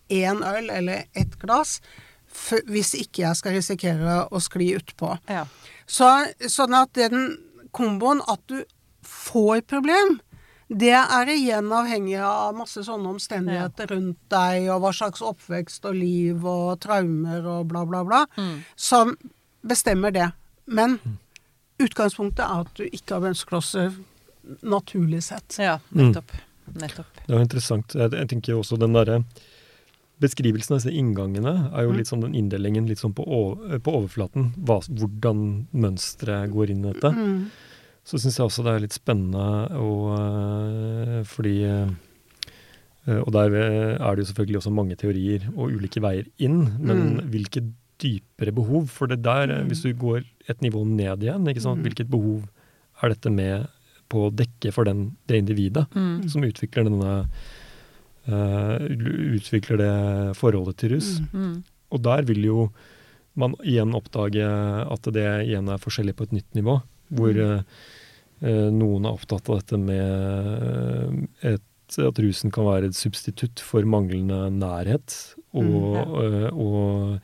én 0.09 0.41
øl 0.41 0.71
eller 0.73 1.05
ett 1.13 1.37
glass 1.43 1.79
hvis 2.69 2.95
ikke 2.97 3.23
jeg 3.25 3.37
skal 3.39 3.57
risikere 3.57 4.17
å 4.33 4.41
skli 4.41 4.71
utpå. 4.77 5.15
Ja. 5.29 5.45
Så, 5.89 6.09
sånn 6.49 6.77
at 6.77 6.93
den 6.97 7.37
komboen 7.75 8.21
at 8.29 8.41
du 8.49 8.63
får 9.05 9.65
problem, 9.69 10.19
det 10.69 10.93
er 10.93 11.31
igjen 11.33 11.71
avhengig 11.73 12.19
av 12.21 12.57
masse 12.57 12.83
sånne 12.85 13.15
omstendigheter 13.15 13.89
rundt 13.95 14.21
deg, 14.29 14.67
og 14.75 14.83
hva 14.85 14.93
slags 14.93 15.23
oppvekst 15.25 15.89
og 15.89 15.97
liv 15.97 16.45
og 16.45 16.77
traumer 16.85 17.47
og 17.49 17.71
bla, 17.71 17.87
bla, 17.89 18.03
bla, 18.05 18.25
som 18.77 19.15
bestemmer 19.65 20.13
det. 20.13 20.29
Men 20.69 20.99
utgangspunktet 21.81 22.45
er 22.45 22.67
at 22.67 22.75
du 22.77 22.85
ikke 22.85 23.17
har 23.17 23.25
bremseklosser 23.25 23.97
naturlig 24.61 25.23
sett. 25.25 25.57
ja, 25.59 25.79
nettopp. 25.89 26.33
Nettopp. 26.77 27.23
Det 27.25 27.33
er 27.33 27.45
interessant. 27.45 27.95
Jeg, 27.97 28.13
jeg 28.13 28.29
tenker 28.29 28.59
også 28.59 28.77
den 28.81 28.97
derre 28.97 29.23
Beskrivelsen 30.19 30.75
av 30.75 30.81
disse 30.81 30.91
inngangene 30.99 31.53
er 31.71 31.85
jo 31.87 31.93
litt 31.95 32.09
sånn 32.11 32.25
den 32.25 32.33
inndelingen 32.35 32.89
litt 32.91 32.99
sånn 32.99 33.13
på, 33.15 33.23
over, 33.23 33.79
på 33.79 33.93
overflaten. 34.01 34.49
Hva, 34.67 34.81
hvordan 34.83 35.45
mønsteret 35.71 36.51
går 36.51 36.73
inn 36.75 36.81
i 36.83 36.89
dette. 36.91 37.13
Mm. 37.15 37.45
Så 38.09 38.17
syns 38.23 38.39
jeg 38.41 38.47
også 38.49 38.63
det 38.65 38.73
er 38.73 38.85
litt 38.87 38.97
spennende 38.97 39.47
og, 39.77 40.05
øh, 40.17 41.25
fordi 41.29 41.57
øh, 41.69 41.91
Og 43.25 43.33
der 43.33 43.53
øh, 43.57 43.95
er 44.01 44.15
det 44.17 44.23
jo 44.25 44.29
selvfølgelig 44.31 44.57
også 44.61 44.71
mange 44.73 44.97
teorier 45.01 45.45
og 45.57 45.71
ulike 45.73 46.01
veier 46.05 46.27
inn, 46.45 46.59
men 46.81 46.99
Mm. 47.19 47.29
hvilke 47.33 47.63
dypere 48.03 48.53
behov? 48.53 48.87
For 48.93 49.07
det 49.09 49.23
der, 49.25 49.65
hvis 49.65 49.81
du 49.83 49.93
går 49.97 50.21
et 50.49 50.61
nivå 50.63 50.85
ned 50.85 51.23
igjen? 51.25 51.41
Mm. 51.45 51.83
hvilket 51.83 52.11
behov 52.11 52.43
er 53.03 53.09
dette 53.09 53.31
med 53.31 53.67
på 54.09 54.27
å 54.29 54.33
dekke 54.35 54.73
for 54.73 54.85
den, 54.85 55.17
det 55.29 55.39
individet 55.41 55.87
Mm. 55.95 56.29
som 56.29 56.43
utvikler 56.45 56.85
denne 56.85 57.29
uh, 58.29 58.79
utvikler 59.37 59.77
det 59.81 60.37
forholdet 60.37 60.77
til 60.77 60.95
rus? 60.97 61.21
Mm. 61.33 61.63
Og 61.91 62.03
der 62.03 62.23
vil 62.29 62.45
jo 62.45 62.71
man 63.39 63.55
igjen 63.65 63.95
oppdage 63.95 64.45
at 64.45 65.03
det 65.15 65.27
igjen 65.49 65.69
er 65.71 65.79
forskjellig 65.79 66.15
på 66.17 66.25
et 66.25 66.33
nytt 66.33 66.55
nivå. 66.59 66.81
Hvor 67.15 67.39
eh, 67.45 67.61
eh, 68.43 68.69
noen 68.75 69.07
er 69.09 69.17
opptatt 69.17 69.49
av 69.49 69.63
dette 69.63 69.79
med 69.81 71.29
eh, 71.43 71.55
et, 71.55 71.99
at 72.05 72.19
rusen 72.21 72.53
kan 72.53 72.67
være 72.69 72.91
et 72.91 72.99
substitutt 72.99 73.63
for 73.65 73.87
manglende 73.89 74.49
nærhet. 74.53 75.15
Og, 75.57 75.95
eh, 76.23 76.51
og 76.53 77.19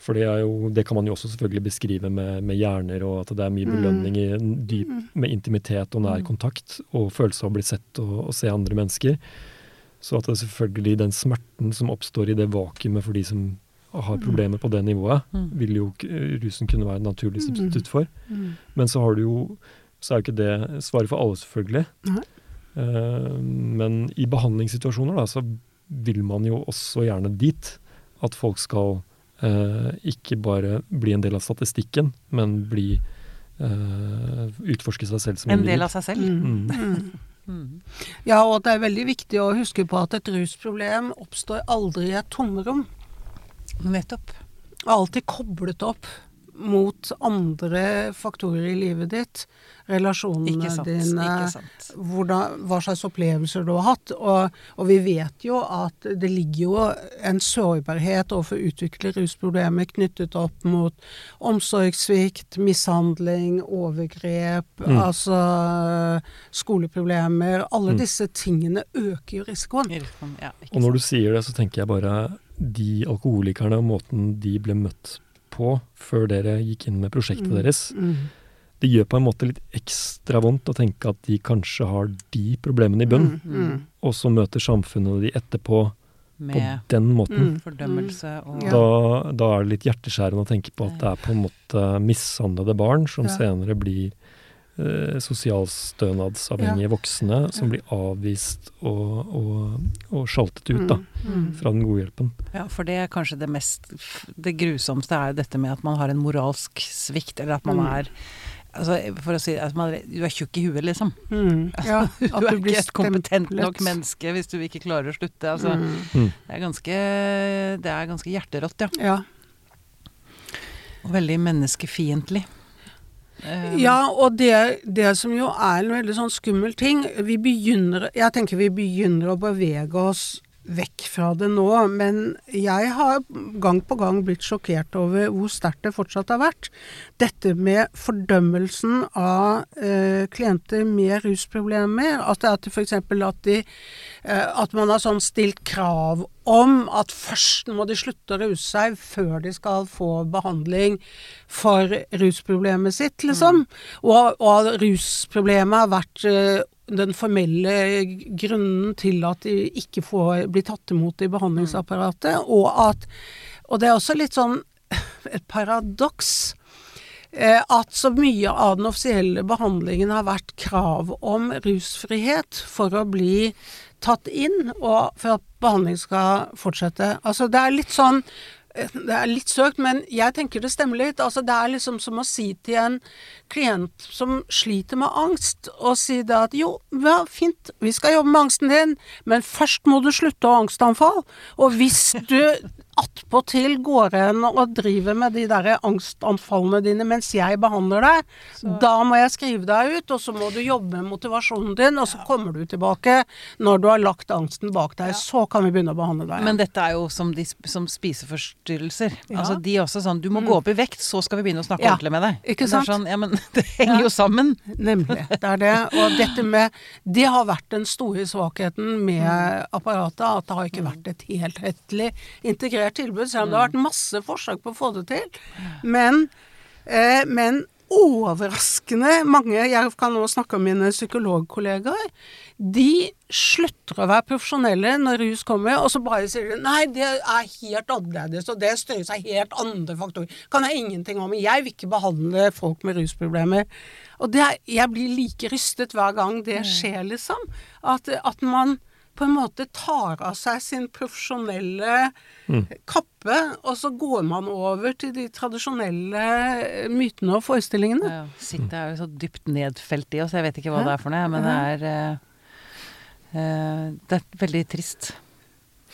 for 0.00 0.16
det, 0.16 0.24
jo, 0.40 0.70
det 0.72 0.86
kan 0.88 0.96
man 0.96 1.06
jo 1.06 1.12
også 1.12 1.28
selvfølgelig 1.28 1.62
beskrive 1.68 2.10
med, 2.10 2.42
med 2.48 2.56
hjerner, 2.56 3.04
og 3.04 3.20
at 3.20 3.34
det 3.36 3.44
er 3.44 3.52
mye 3.52 3.68
Mm. 3.68 3.74
belønning 3.76 4.16
i 4.16 4.26
dyp, 4.66 4.92
med 5.14 5.30
intimitet 5.30 5.94
og 5.94 6.02
nær 6.06 6.24
kontakt, 6.24 6.80
og 6.96 7.12
følelse 7.12 7.44
av 7.44 7.50
å 7.50 7.54
bli 7.58 7.62
sett 7.62 8.00
og, 8.00 8.14
og 8.30 8.34
se 8.34 8.48
andre 8.48 8.74
mennesker. 8.74 9.18
Så 10.00 10.16
at 10.16 10.24
det 10.24 10.32
er 10.32 10.46
selvfølgelig 10.46 10.98
den 11.02 11.12
smerten 11.12 11.74
som 11.76 11.92
oppstår 11.92 12.32
i 12.32 12.38
det 12.38 12.48
vakuumet 12.54 13.04
for 13.04 13.12
de 13.12 13.22
som 13.28 13.42
har 13.92 14.18
problemer 14.22 14.58
på 14.58 14.70
det 14.70 14.84
nivået, 14.84 15.22
Mm. 15.32 15.50
vil 15.58 15.76
jo 15.76 15.92
rusen 16.44 16.66
kunne 16.66 16.86
være 16.86 16.96
en 16.96 17.08
naturlig 17.10 17.42
substitutt 17.42 17.88
for. 17.88 18.06
Mm. 18.28 18.52
Men 18.74 18.88
så 18.88 19.00
har 19.00 19.14
du 19.14 19.22
jo 19.22 19.58
så 20.00 20.14
er 20.14 20.20
jo 20.20 20.24
ikke 20.24 20.38
det 20.40 20.84
svaret 20.84 21.10
for 21.10 21.20
alle, 21.20 21.36
selvfølgelig. 21.36 21.84
Eh, 22.76 23.38
men 23.80 24.00
i 24.16 24.26
behandlingssituasjoner 24.30 25.18
da, 25.18 25.26
så 25.28 25.42
vil 25.90 26.22
man 26.24 26.46
jo 26.46 26.62
også 26.70 27.04
gjerne 27.08 27.32
dit 27.36 27.74
at 28.24 28.36
folk 28.36 28.60
skal 28.60 29.00
uh, 29.42 29.90
ikke 30.04 30.36
bare 30.36 30.82
bli 30.92 31.14
en 31.16 31.22
del 31.24 31.34
av 31.34 31.40
statistikken, 31.40 32.12
men 32.36 32.58
bli 32.68 33.00
uh, 33.58 34.52
utforske 34.60 35.08
seg 35.08 35.22
selv 35.24 35.40
som 35.40 35.54
En 35.54 35.64
del 35.64 35.82
av 35.82 35.88
seg 35.94 36.04
selv. 36.12 36.28
Mm. 36.28 36.68
Mm. 36.68 36.70
Mm. 36.70 37.26
Mm. 37.50 37.80
Ja, 38.28 38.42
og 38.44 38.60
det 38.62 38.74
er 38.76 38.84
veldig 38.84 39.06
viktig 39.08 39.40
å 39.42 39.48
huske 39.56 39.86
på 39.88 39.98
at 39.98 40.14
et 40.20 40.28
rusproblem 40.30 41.10
oppstår 41.16 41.64
aldri 41.66 42.10
i 42.12 42.18
et 42.20 42.28
tomrom. 42.30 42.84
Nettopp. 43.84 44.30
alltid 44.86 45.26
koblet 45.26 45.82
opp 45.82 46.06
mot 46.60 47.08
andre 47.24 48.12
faktorer 48.12 48.66
i 48.68 48.74
livet 48.76 49.08
ditt. 49.10 49.46
Relasjonene 49.88 50.50
Ikke 50.66 50.70
sant. 50.74 50.84
dine, 50.90 51.24
Ikke 51.24 51.46
sant. 51.54 51.86
hvordan, 51.96 52.58
hva 52.68 52.80
slags 52.84 53.04
opplevelser 53.08 53.64
du 53.64 53.70
har 53.78 53.86
hatt. 53.94 54.12
Og, 54.12 54.50
og 54.76 54.86
vi 54.90 54.98
vet 54.98 55.46
jo 55.46 55.62
at 55.64 56.04
det 56.04 56.28
ligger 56.30 56.60
jo 56.60 56.74
en 57.24 57.40
sårbarhet 57.40 58.34
overfor 58.36 58.60
å 58.60 58.68
utvikle 58.68 59.14
rusproblemer 59.16 59.88
knyttet 59.88 60.36
opp 60.36 60.52
mot 60.68 60.92
omsorgssvikt, 61.40 62.58
mishandling, 62.60 63.62
overgrep, 63.64 64.66
Mm. 64.84 64.96
altså 65.00 65.40
skoleproblemer. 66.52 67.64
Alle 67.72 67.92
Mm. 67.92 67.98
disse 67.98 68.26
tingene 68.28 68.84
øker 68.94 69.38
jo 69.38 69.44
risikoen. 69.44 69.90
Ja, 70.40 70.52
Og 70.74 70.82
når 70.82 70.92
du 70.92 70.98
sier 70.98 71.32
det, 71.32 71.44
så 71.44 71.52
tenker 71.54 71.82
jeg 71.82 71.88
bare 71.88 72.38
de 72.60 73.04
alkoholikerne 73.08 73.78
og 73.80 73.84
måten 73.88 74.34
de 74.40 74.58
ble 74.58 74.74
møtt 74.74 75.18
på 75.50 75.80
før 75.98 76.28
dere 76.28 76.58
gikk 76.62 76.86
inn 76.88 77.00
med 77.00 77.10
prosjektet 77.12 77.48
Mm. 77.48 77.56
deres. 77.62 77.92
Mm. 77.96 78.16
Det 78.80 78.88
gjør 78.90 79.04
på 79.08 79.16
en 79.18 79.24
måte 79.24 79.46
litt 79.48 79.60
ekstra 79.76 80.40
vondt 80.40 80.64
å 80.68 80.74
tenke 80.76 81.08
at 81.10 81.22
de 81.22 81.38
kanskje 81.38 81.86
har 81.88 82.06
de 82.32 82.56
problemene 82.62 83.02
i 83.02 83.06
bunn, 83.06 83.40
Mm. 83.44 83.54
Mm. 83.70 83.80
og 84.02 84.12
så 84.14 84.30
møter 84.32 84.60
samfunnet 84.60 85.20
de 85.22 85.30
etterpå 85.32 85.92
på 86.40 86.60
den 86.88 87.14
måten. 87.14 87.36
Mm. 87.36 87.60
fordømmelse 87.60 88.46
og 88.46 88.60
Da, 88.70 89.32
da 89.32 89.58
er 89.58 89.64
det 89.64 89.68
litt 89.68 89.84
hjerteskjærende 89.84 90.40
å 90.40 90.48
tenke 90.48 90.70
på 90.74 90.86
at 90.86 90.98
det 90.98 91.08
er 91.10 91.16
på 91.16 91.30
en 91.32 91.42
måte 91.44 92.00
mishandlede 92.00 92.74
barn 92.76 93.06
som 93.06 93.26
Ja. 93.26 93.36
senere 93.36 93.74
blir 93.76 94.12
eh, 94.80 95.18
sosialstønadsavhengige 95.20 96.90
voksne, 96.92 97.38
som 97.54 97.70
blir 97.72 97.82
avvist 97.94 98.70
og, 98.80 99.34
og, 99.36 99.80
og 100.10 100.28
sjaltet 100.30 100.72
ut 100.74 100.86
da, 100.90 100.98
Mm. 101.20 101.50
fra 101.60 101.68
den 101.74 101.82
gode 101.84 102.00
hjelpen. 102.06 102.30
Ja, 102.54 102.62
for 102.72 102.82
det 102.88 102.94
er 102.96 103.08
kanskje 103.12 103.36
det 103.38 103.48
mest 103.52 103.90
Det 104.40 104.54
grusomste 104.56 105.12
er 105.12 105.34
jo 105.34 105.36
dette 105.42 105.58
med 105.60 105.74
at 105.74 105.82
man 105.84 105.98
har 106.00 106.08
en 106.08 106.16
moralsk 106.22 106.80
svikt, 106.80 107.40
eller 107.44 107.58
at 107.58 107.66
man 107.68 107.76
Mm. 107.76 107.86
er 107.98 108.08
Altså, 108.72 108.94
for 109.18 109.34
å 109.34 109.40
si 109.42 109.56
at 109.58 109.74
man, 109.74 109.90
Du 110.06 110.22
er 110.22 110.30
tjukk 110.30 110.56
i 110.56 110.62
huet, 110.70 110.84
liksom. 110.86 111.12
Mm. 111.28 111.72
Ja, 111.84 112.06
Du 112.20 112.26
er 112.46 112.54
ikke 112.54 112.78
et 112.78 112.92
kompetent 112.94 113.50
nok 113.50 113.80
menneske 113.82 114.30
hvis 114.32 114.46
du 114.46 114.58
ikke 114.62 114.78
klarer 114.84 115.10
å 115.10 115.16
slutte. 115.18 115.42
Altså, 115.50 115.74
Mm. 115.74 115.96
Mm. 116.14 116.32
det, 116.46 116.54
er 116.54 116.60
ganske, 116.60 116.86
det 117.82 117.90
er 117.90 118.06
ganske 118.06 118.30
hjerterått, 118.30 118.78
ja. 118.80 118.88
Ja. 119.02 119.16
Og 121.04 121.10
veldig 121.12 121.38
menneskefiendtlig. 121.40 122.44
Eh, 123.44 123.76
ja, 123.80 124.10
og 124.10 124.36
det, 124.38 124.80
det 124.84 125.14
som 125.16 125.32
jo 125.32 125.48
er 125.48 125.80
en 125.80 125.94
veldig 125.94 126.16
sånn 126.16 126.32
skummel 126.32 126.74
ting 126.76 127.06
Vi 127.24 127.38
begynner 127.40 128.10
Jeg 128.12 128.34
tenker 128.36 128.60
vi 128.60 128.68
begynner 128.74 129.32
å 129.32 129.38
bevege 129.40 129.96
oss 130.10 130.24
vekk 130.68 131.04
fra 131.08 131.30
det 131.38 131.48
nå, 131.50 131.66
men 131.88 132.18
jeg 132.52 132.90
har 132.94 133.22
gang 133.62 133.80
på 133.80 133.96
gang 134.00 134.20
blitt 134.26 134.44
sjokkert 134.44 134.94
over 134.98 135.30
hvor 135.32 135.50
sterkt 135.52 135.86
det 135.86 135.94
fortsatt 135.96 136.32
har 136.32 136.42
vært. 136.42 136.68
Dette 137.22 137.54
med 137.56 137.88
fordømmelsen 137.96 139.06
av 139.18 139.64
eh, 139.80 140.26
klienter 140.32 140.84
med 140.88 141.24
rusproblemer. 141.24 142.20
At 142.20 142.44
er 142.44 142.58
f.eks. 142.70 142.92
At, 143.00 143.40
de, 143.46 143.60
eh, 144.24 144.46
at 144.62 144.76
man 144.76 144.92
har 144.92 145.02
sånn 145.02 145.22
stilt 145.24 145.64
krav 145.68 146.26
om 146.50 146.88
at 146.96 147.12
først 147.14 147.70
må 147.74 147.86
de 147.88 147.96
slutte 147.98 148.36
å 148.36 148.40
ruse 148.42 148.64
seg 148.64 148.98
før 149.00 149.40
de 149.44 149.52
skal 149.54 149.86
få 149.90 150.24
behandling 150.30 150.98
for 151.50 151.92
rusproblemet 152.20 152.96
sitt, 152.96 153.24
liksom. 153.26 153.64
Mm. 153.64 153.80
Og, 154.08 154.44
og 154.44 154.74
rusproblemet 154.82 155.84
har 155.84 155.92
vært 155.94 156.28
eh, 156.28 156.60
den 156.98 157.14
formelle 157.16 157.74
grunnen 158.38 158.94
til 158.98 159.22
at 159.28 159.44
de 159.46 159.68
ikke 159.78 160.02
får 160.04 160.48
bli 160.52 160.62
tatt 160.66 160.94
imot 160.94 161.22
i 161.22 161.30
behandlingsapparatet, 161.32 162.46
og 162.46 162.70
at 162.90 163.06
Og 163.70 163.78
det 163.78 163.86
er 163.86 163.94
også 163.94 164.16
litt 164.18 164.34
sånn 164.34 164.56
et 165.36 165.44
paradoks 165.46 166.56
eh, 167.30 167.62
at 167.62 167.92
så 167.94 168.10
mye 168.10 168.50
av 168.50 168.80
den 168.80 168.88
offisielle 168.90 169.44
behandlingen 169.46 170.10
har 170.10 170.26
vært 170.26 170.56
krav 170.58 171.12
om 171.20 171.52
rusfrihet 171.62 172.64
for 172.66 172.90
å 172.90 173.04
bli 173.06 173.52
tatt 174.02 174.26
inn, 174.26 174.72
og 174.80 175.14
for 175.20 175.36
at 175.36 175.44
behandling 175.62 175.98
skal 176.00 176.50
fortsette. 176.58 177.20
Altså 177.22 177.46
det 177.52 177.60
er 177.60 177.76
litt 177.76 177.94
sånn 177.94 178.24
det 179.08 179.14
er 179.16 179.30
litt 179.30 179.50
søkt, 179.50 179.80
men 179.82 180.02
jeg 180.12 180.34
tenker 180.36 180.62
det 180.62 180.72
stemmer 180.72 181.00
litt. 181.00 181.22
Altså, 181.22 181.42
det 181.46 181.54
er 181.54 181.72
liksom 181.74 181.98
som 182.02 182.20
å 182.20 182.26
si 182.26 182.52
til 182.66 182.78
en 182.80 182.98
klient 183.52 184.06
som 184.06 184.40
sliter 184.52 185.00
med 185.00 185.10
angst, 185.18 185.70
og 185.78 185.98
si 185.98 186.20
det 186.26 186.36
at 186.36 186.56
jo, 186.56 186.76
ja, 187.02 187.20
fint, 187.30 187.72
vi 187.82 187.92
skal 187.94 188.18
jobbe 188.18 188.32
med 188.32 188.42
angsten 188.44 188.72
din, 188.72 188.94
men 189.24 189.46
først 189.46 189.90
må 189.90 190.00
du 190.04 190.12
slutte 190.14 190.46
å 190.46 190.54
ha 190.54 190.62
angstanfall. 190.64 191.24
Og 191.58 191.76
hvis 191.80 192.14
du 192.30 192.40
attpåtil 192.98 193.78
går 193.78 194.14
hen 194.16 194.44
og 194.44 194.74
driver 194.74 195.14
med 195.14 195.34
de 195.36 195.46
der 195.50 195.68
angstanfallene 195.86 196.80
dine 196.84 197.06
mens 197.08 197.30
jeg 197.34 197.58
behandler 197.62 198.04
deg, 198.04 198.32
så. 198.58 198.74
da 198.82 198.92
må 199.06 199.18
jeg 199.20 199.32
skrive 199.34 199.68
deg 199.68 199.98
ut, 199.98 200.14
og 200.16 200.22
så 200.22 200.34
må 200.34 200.50
du 200.54 200.60
jobbe 200.62 200.96
med 200.96 201.10
motivasjonen 201.12 201.76
din, 201.78 202.00
og 202.00 202.08
så 202.10 202.20
kommer 202.26 202.54
du 202.56 202.64
tilbake 202.68 203.20
når 203.62 203.82
du 203.82 203.88
har 203.90 204.02
lagt 204.02 204.34
angsten 204.34 204.74
bak 204.74 204.96
deg. 204.98 205.12
Ja. 205.14 205.18
Så 205.20 205.44
kan 205.50 205.64
vi 205.66 205.72
begynne 205.74 205.94
å 205.94 205.98
behandle 205.98 206.26
deg. 206.28 206.44
Men 206.46 206.60
dette 206.60 206.82
er 206.82 206.96
jo 206.98 207.06
som, 207.12 207.32
de, 207.36 207.46
som 207.46 207.86
spiseforstyrrelser. 207.90 209.16
Ja. 209.30 209.40
Altså 209.42 209.58
de 209.60 209.76
er 209.76 209.84
også 209.84 210.02
sånn 210.04 210.20
Du 210.20 210.28
må 210.32 210.42
mm. 210.42 210.48
gå 210.50 210.58
opp 210.58 210.70
i 210.72 210.76
vekt, 210.76 211.00
så 211.04 211.22
skal 211.24 211.40
vi 211.40 211.48
begynne 211.48 211.64
å 211.64 211.68
snakke 211.68 211.86
ja. 211.86 211.94
ordentlig 211.94 212.14
med 212.16 212.26
deg. 212.26 212.40
Ikke 212.54 212.68
sant? 212.70 212.88
Det, 212.88 212.96
sånn, 212.96 213.06
ja, 213.10 213.20
men 213.20 213.36
det 213.56 213.66
henger 213.76 214.04
jo 214.04 214.12
sammen. 214.12 214.52
Nemlig. 214.76 215.24
Det 215.30 215.52
er 215.54 215.62
det. 215.62 215.74
Og 215.94 216.18
dette 216.18 216.44
med 216.46 216.76
Det 217.04 217.26
har 217.30 217.46
vært 217.48 217.68
den 217.72 217.86
store 217.88 218.26
svakheten 218.28 218.98
med 219.06 219.24
mm. 219.24 219.70
apparatet, 219.76 220.26
at 220.26 220.48
det 220.48 220.58
har 220.58 220.70
ikke 220.70 220.84
mm. 220.84 220.90
vært 220.90 221.10
et 221.14 221.26
helhetlig 221.30 222.10
integrert 222.46 222.79
integrert 222.80 222.96
tilbud, 222.96 223.28
selv 223.28 223.48
om 223.48 223.50
det 223.50 223.58
har 223.58 223.68
vært 223.68 223.84
masse 223.88 224.22
forsøk 224.24 224.62
på 224.62 224.72
å 224.72 224.78
få 224.78 224.94
det 224.96 225.08
til. 225.10 225.28
Men, 225.82 226.28
eh, 226.86 227.24
men 227.26 227.66
overraskende 227.90 229.24
mange, 229.26 229.56
jeg 229.66 229.90
kan 229.98 230.12
nå 230.14 230.22
snakke 230.30 230.54
om 230.56 230.62
mine 230.62 230.92
psykologkollegaer, 230.92 232.10
de 232.56 233.10
slutter 233.28 233.98
å 233.98 234.06
være 234.06 234.28
profesjonelle 234.28 234.92
når 234.98 235.18
rus 235.24 235.42
kommer, 235.42 235.80
og 235.80 235.90
så 235.90 235.98
bare 235.98 236.28
sier 236.28 236.52
de 236.52 236.60
nei, 236.62 236.86
det 236.86 237.02
er 237.02 237.48
helt 237.50 237.90
annerledes, 237.90 238.48
og 238.48 238.60
det 238.60 238.76
styrer 238.78 239.02
seg 239.08 239.26
helt 239.26 239.52
andre 239.58 239.96
faktorer. 239.96 240.30
Kan 240.50 240.62
jeg 240.68 240.78
ingenting 240.78 241.18
om. 241.18 241.34
Jeg 241.34 241.64
vil 241.64 241.74
ikke 241.74 241.90
behandle 241.90 242.52
folk 242.54 242.84
med 242.84 243.00
rusproblemer. 243.00 243.66
Og 244.20 244.30
det, 244.30 244.46
jeg 244.68 244.86
blir 244.92 245.10
like 245.16 245.50
rystet 245.50 245.96
hver 245.96 246.14
gang 246.14 246.44
det 246.46 246.62
skjer, 246.68 247.02
liksom. 247.08 247.42
At, 247.82 248.06
at 248.06 248.42
man 248.42 248.78
på 249.18 249.26
en 249.26 249.34
måte 249.36 249.66
tar 249.76 250.20
av 250.24 250.36
seg 250.38 250.62
sin 250.64 250.86
profesjonelle 250.92 252.10
mm. 252.46 252.62
kappe, 252.88 253.38
og 253.60 253.76
så 253.76 253.90
går 254.00 254.24
man 254.28 254.48
over 254.50 254.94
til 254.96 255.12
de 255.16 255.26
tradisjonelle 255.34 256.24
mytene 256.92 257.36
og 257.36 257.44
forestillingene. 257.44 258.12
Ja, 258.14 258.22
Sitter 258.40 258.78
er 258.80 258.94
jo 258.94 259.02
så 259.02 259.10
dypt 259.10 259.50
nedfelt 259.50 260.16
i 260.16 260.22
oss, 260.24 260.36
jeg 260.36 260.46
vet 260.46 260.62
ikke 260.62 260.72
hva 260.72 260.84
ja. 260.84 260.88
det 260.88 260.96
er 260.96 261.04
for 261.04 261.16
noe, 261.16 261.28
men 261.34 261.46
det 261.46 261.58
er 261.74 261.84
uh, 263.34 263.84
Det 264.08 264.20
er 264.20 264.40
veldig 264.40 264.64
trist. 264.72 265.12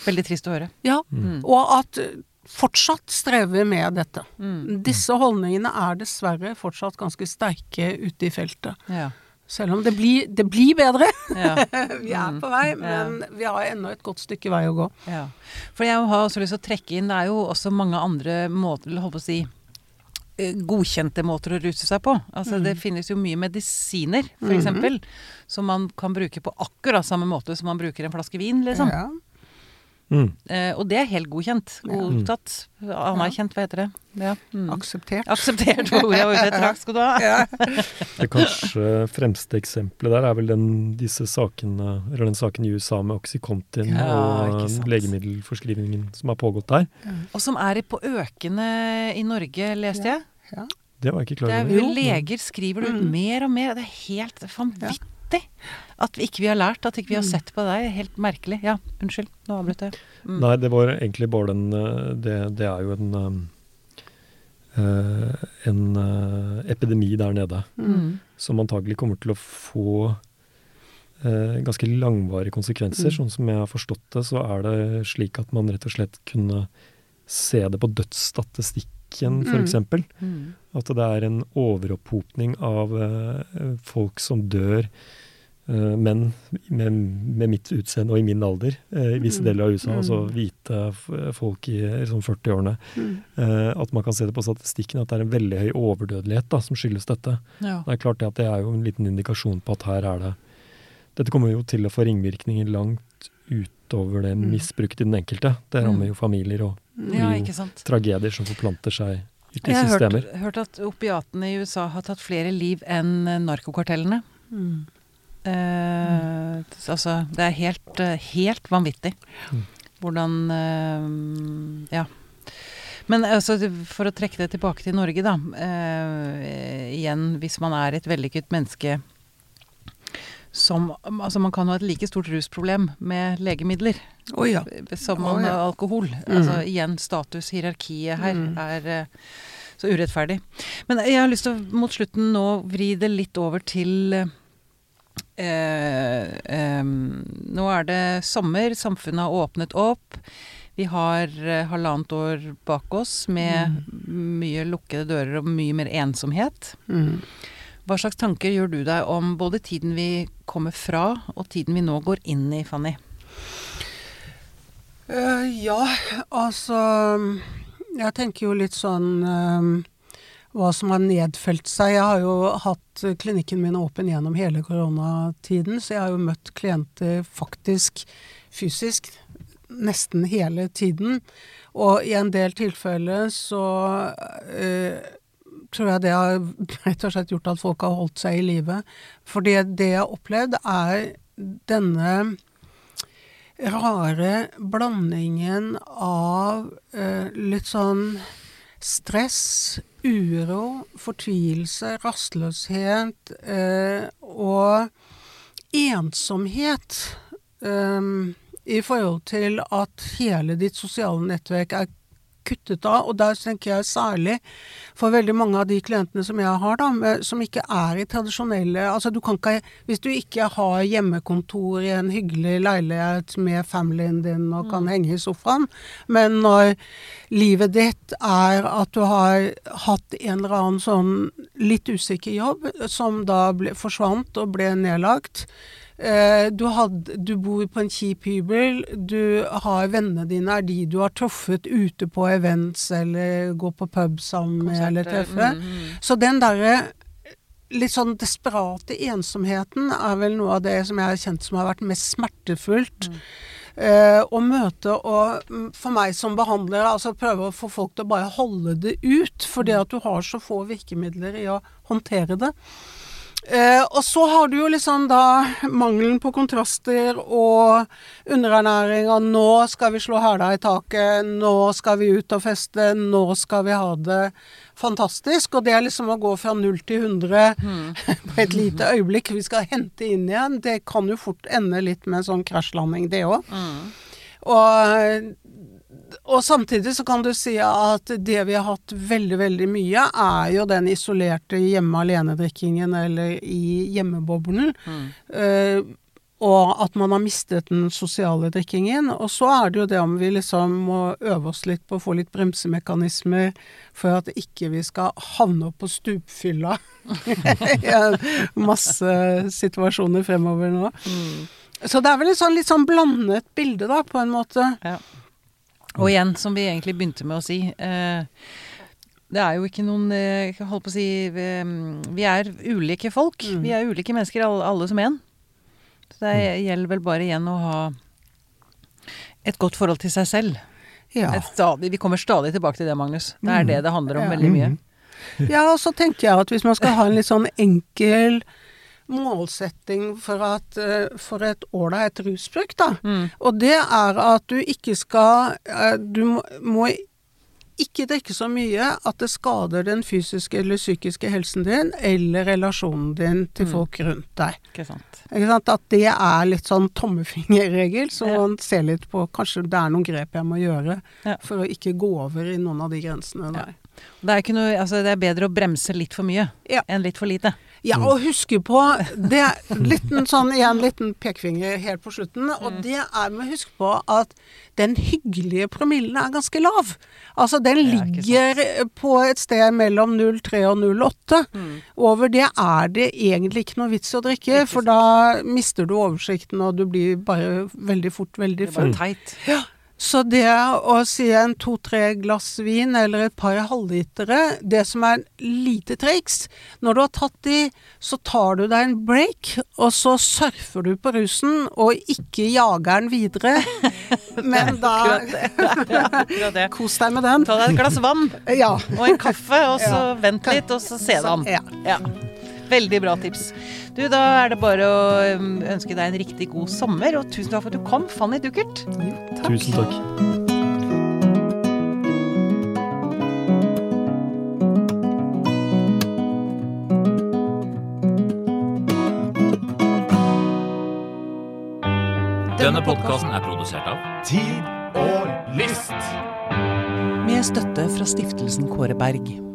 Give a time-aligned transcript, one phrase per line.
[0.07, 0.71] Veldig trist å høre.
[0.87, 1.43] Ja, mm.
[1.43, 2.01] og at
[2.47, 4.23] fortsatt strever med dette.
[4.39, 4.83] Mm.
[4.87, 8.87] Disse holdningene er dessverre fortsatt ganske sterke ute i feltet.
[8.87, 9.11] Ja.
[9.47, 11.07] Selv om det blir, det blir bedre.
[11.31, 11.55] Ja.
[12.03, 12.41] vi er mm.
[12.43, 13.29] på vei, men ja.
[13.39, 14.89] vi har ennå et godt stykke vei å gå.
[15.07, 15.27] Ja.
[15.77, 18.47] For jeg har også lyst til å trekke inn Det er jo også mange andre
[18.51, 22.17] måter, eller holdt på å si eh, godkjente måter å ruse seg på.
[22.35, 22.67] Altså mm.
[22.67, 24.99] Det finnes jo mye medisiner, f.eks., mm -hmm.
[25.47, 28.91] som man kan bruke på akkurat samme måte som man bruker en flaske vin, liksom.
[28.91, 29.11] Ja.
[30.07, 30.29] Mm.
[30.47, 31.81] Eh, og det er helt godkjent.
[31.87, 32.55] Godtatt.
[32.87, 33.87] Anerkjent, hva heter det?
[34.21, 34.35] Ja.
[34.55, 34.69] Mm.
[34.77, 35.27] Akseptert.
[35.33, 36.67] Akseptert var ordet jeg var ute etter.
[36.67, 37.41] Takk skal du ha.
[38.21, 40.69] det kanskje fremste eksempelet der er vel den,
[41.01, 46.71] disse sakene, eller den saken i USA med Oxycontin ja, og legemiddelforskrivningen som har pågått
[46.71, 46.89] der.
[47.33, 48.71] Og som er på økende
[49.17, 50.25] i Norge, leste jeg.
[50.55, 50.69] Ja.
[51.03, 51.91] Det var jeg ikke klar over.
[51.99, 53.13] Leger skriver det ut mm.
[53.13, 53.75] mer og mer.
[53.77, 55.49] Det er helt vanvittig vanvittig
[55.97, 57.31] at vi ikke vi har lært, at ikke vi har mm.
[57.31, 57.91] sett på deg.
[57.95, 58.61] Helt merkelig.
[58.63, 59.93] Ja, unnskyld, nå avbrøt jeg.
[60.25, 60.41] Mm.
[60.43, 63.15] Nei, det var egentlig bare den eh, Det, det er jo en
[64.77, 68.19] uh, en uh, epidemi der nede mm.
[68.37, 73.09] som antagelig kommer til å få uh, ganske langvarige konsekvenser.
[73.09, 73.17] Mm.
[73.17, 76.21] Sånn som jeg har forstått det, så er det slik at man rett og slett
[76.29, 76.67] kunne
[77.27, 79.75] se det på dødsstatistikken, f.eks.
[79.75, 80.03] Mm.
[80.19, 80.41] mm.
[80.77, 82.93] At det er en overopphopning av
[83.87, 84.91] folk som dør
[85.69, 86.33] Uh, men
[86.67, 89.47] med, med, mitt utseende og i min alder, uh, i visse mm.
[89.49, 90.21] deler av USA, altså mm.
[90.23, 93.09] altså hvite folk i sånn 40-årene, mm.
[93.41, 96.47] uh, at man kan se det på statistikken at det er en veldig høy overdødelighet
[96.55, 97.35] da, som skyldes dette.
[97.59, 97.81] Ja.
[97.83, 100.23] Det er klart det at det er jo en liten indikasjon på at her er
[100.23, 100.35] det
[101.17, 103.01] Dette kommer jo til å få ringvirkninger langt
[103.87, 104.51] utover det mm.
[104.51, 105.55] misbruket i den enkelte.
[105.71, 106.11] Det rammer mm.
[106.11, 107.31] jo familier og ja,
[107.87, 109.71] tragedier som forplanter seg i systemer.
[109.73, 114.21] Jeg har hørt, hørt at opiatene i USA har tatt flere liv enn narkokartellene.
[114.51, 114.85] Mm.
[115.47, 116.57] Eh,
[116.91, 119.13] altså, det er helt, eh, helt vanvittig
[119.53, 119.67] mm.
[120.03, 122.07] hvordan eh, Ja.
[123.07, 123.55] Men altså,
[123.87, 125.37] for å trekke det tilbake til Norge, da.
[125.63, 128.97] Eh, igjen, hvis man er et vellykket menneske
[130.57, 133.99] som Altså, man kan ha et like stort rusproblem med legemidler
[134.35, 134.63] oh, ja.
[134.97, 135.59] som man oh, ja.
[135.67, 136.09] alkohol.
[136.09, 136.39] Mm.
[136.39, 138.49] Altså igjen, statushierarkiet her mm.
[138.65, 139.29] er eh,
[139.77, 140.41] så urettferdig.
[140.89, 144.17] Men jeg har lyst til å mot slutten nå vri det litt over til
[145.37, 150.17] Eh, eh, nå er det sommer, samfunnet har åpnet opp.
[150.77, 154.33] Vi har eh, halvannet år bak oss med mm.
[154.41, 156.75] mye lukkede dører og mye mer ensomhet.
[156.89, 157.21] Mm.
[157.87, 161.85] Hva slags tanker gjør du deg om både tiden vi kommer fra, og tiden vi
[161.87, 162.97] nå går inn i, Fanny?
[165.07, 165.85] Uh, ja,
[166.35, 166.75] altså
[167.95, 169.69] Jeg tenker jo litt sånn uh,
[170.57, 171.93] hva som har nedfelt seg.
[171.95, 172.35] Jeg har jo
[172.65, 178.03] hatt klinikken min åpen gjennom hele koronatiden, så jeg har jo møtt klienter faktisk
[178.51, 179.13] fysisk
[179.71, 181.21] nesten hele tiden.
[181.77, 183.63] Og i en del tilfeller så
[184.11, 184.99] uh,
[185.77, 186.41] tror jeg det har
[186.87, 188.81] rett og slett gjort at folk har holdt seg i live.
[189.29, 191.13] For det jeg har opplevd, er
[191.69, 192.37] denne
[193.57, 198.19] rare blandingen av eh, litt sånn
[198.83, 204.93] stress, uro, fortvilelse, rastløshet eh, og
[205.77, 206.99] ensomhet
[207.65, 208.11] eh,
[208.67, 211.96] i forhold til at hele ditt sosiale nettverk er
[212.47, 213.11] kuttet av.
[213.11, 214.39] Og der tenker jeg særlig
[214.97, 218.07] for veldig mange av de klientene som jeg har, da, med, som ikke er i
[218.09, 223.67] tradisjonelle Altså du kan ikke Hvis du ikke har hjemmekontor i en hyggelig leilighet med
[223.67, 224.91] familien din og kan mm.
[224.93, 225.67] henge i sofaen,
[226.13, 226.75] men når
[227.35, 229.51] livet ditt er at du har
[229.87, 231.13] hatt en eller annen sånn
[231.61, 235.47] litt usikker jobb som da ble, forsvant og ble nedlagt,
[235.97, 238.83] du, had, du, bor på en kjip hybel.
[239.09, 243.89] Du har Vennene dine er de du har truffet ute på events eller går på
[243.95, 245.97] pub sammen med eller treffe Mm, mm.
[246.05, 246.75] Så den derre
[247.75, 251.71] litt sånn desperate ensomheten er vel noe av det som jeg har kjent som har
[251.73, 253.09] vært mest smertefullt.
[253.11, 253.23] Mm.
[253.77, 258.07] Eh, å møte og mm, for meg som behandler, altså prøve å få folk til
[258.07, 259.49] å bare holde det ut.
[259.51, 259.81] Fordi mm.
[259.83, 262.53] at du har så få virkemidler i å håndtere det.
[263.47, 267.87] Eh, og så har du jo liksom da mangelen på kontraster og
[268.27, 272.89] underernæring, og nå skal vi slå hæla i taket, nå skal vi ut og feste,
[272.99, 274.25] nå skal vi ha det
[274.77, 275.55] fantastisk.
[275.55, 277.87] Og det er liksom å gå fra null til 100 mm.
[278.33, 279.31] på et lite øyeblikk.
[279.37, 280.59] Vi skal hente inn igjen.
[280.65, 283.47] Det kan jo fort ende litt med en sånn krasjlanding, det òg.
[283.47, 283.79] Mm.
[284.47, 285.31] Og
[286.25, 290.55] og samtidig så kan du si at det vi har hatt veldig, veldig mye, er
[290.55, 294.75] jo den isolerte hjemme alene-drikkingen eller i hjemmeboblen.
[294.87, 295.07] Mm.
[295.35, 295.95] Uh,
[296.45, 299.09] og at man har mistet den sosiale drikkingen.
[299.15, 302.03] Og så er det jo det om vi liksom må øve oss litt på å
[302.03, 303.55] få litt bremsemekanismer
[303.97, 306.77] for at ikke vi skal havne opp på stupfylla
[307.81, 309.15] i masse
[309.57, 310.93] situasjoner fremover nå.
[310.93, 311.47] Mm.
[311.85, 314.75] Så det er vel et sånn litt sånn blandet bilde, da, på en måte.
[314.85, 314.99] Ja.
[315.97, 318.27] Og igjen, som vi egentlig begynte med å si eh,
[319.27, 321.47] det er jo ikke noen eh, holdt på å si vi,
[322.15, 323.43] vi er ulike folk.
[323.43, 323.63] Mm.
[323.65, 325.19] Vi er ulike mennesker, alle, alle som én.
[326.13, 326.65] Så det mm.
[326.69, 327.79] gjelder vel bare igjen å ha
[329.47, 330.61] et godt forhold til seg selv.
[331.15, 331.33] Ja.
[331.43, 333.33] Stadig, vi kommer stadig tilbake til det, Magnus.
[333.41, 333.71] Det er mm.
[333.73, 334.35] det det handler om ja.
[334.37, 334.71] veldig mye.
[335.49, 338.43] Ja, og så tenker jeg at hvis man skal ha en litt sånn enkel
[339.13, 342.95] målsetting for, at, eh, for et ålreit rusbruk, da.
[343.03, 343.29] Mm.
[343.39, 346.89] Og det er at du ikke skal eh, Du må, må
[347.77, 353.11] ikke drikke så mye at det skader den fysiske eller psykiske helsen din, eller relasjonen
[353.19, 353.73] din til mm.
[353.73, 354.57] folk rundt deg.
[354.71, 355.21] Ikke sant.
[355.29, 355.73] Ikke sant?
[355.75, 358.39] At det er litt sånn tommefingerregel, så ja.
[358.41, 361.37] man ser litt på Kanskje det er noen grep jeg må gjøre ja.
[361.45, 363.75] for å ikke gå over i noen av de grensene der.
[363.77, 363.83] Ja.
[363.97, 367.29] Det er, noe, altså det er bedre å bremse litt for mye enn litt for
[367.29, 367.55] lite.
[367.85, 368.81] Ja, og huske på
[369.17, 369.45] det
[369.77, 372.49] liten sånn, igjen liten pekefinger helt på slutten.
[372.57, 372.81] Og mm.
[372.87, 374.33] det er med å huske på at
[374.81, 376.97] den hyggelige promillen er ganske lav.
[377.37, 378.63] Altså den ligger
[378.99, 381.43] på et sted mellom 0,3 og 0,8.
[381.53, 381.71] Mm.
[382.11, 385.01] Over det er det egentlig ikke noe vits å drikke, for da
[385.47, 388.93] mister du oversikten, og du blir bare veldig fort veldig full.
[388.93, 389.39] Det er bare teit.
[389.49, 389.63] Ja.
[389.97, 390.45] Så det
[390.85, 396.51] å si en to-tre glass vin eller et par halvlitere, det som er lite triks
[396.85, 397.61] Når du har tatt de,
[397.99, 403.07] så tar du deg en break, og så surfer du på rusen, og ikke jager
[403.07, 403.57] den videre.
[404.53, 405.17] Men da
[406.77, 407.49] Kos deg med den.
[407.49, 408.75] Ta deg et glass vann ja.
[408.99, 410.17] og en kaffe, og så ja.
[410.29, 411.47] vent litt, og så se deg om.
[411.49, 411.65] Ja.
[411.87, 412.01] Ja.
[412.71, 413.51] Veldig bra tips.
[413.97, 414.99] Du, da er det bare å
[415.39, 418.43] um, ønske deg en riktig god sommer, og tusen takk for at du kom, Fanny
[418.43, 418.85] Duckert.
[418.99, 419.49] Jo, takk.
[419.55, 420.45] Tusen takk.
[432.67, 435.95] Denne podkasten er produsert av Tid og List.
[437.29, 439.46] Med støtte fra stiftelsen Kåre Berg.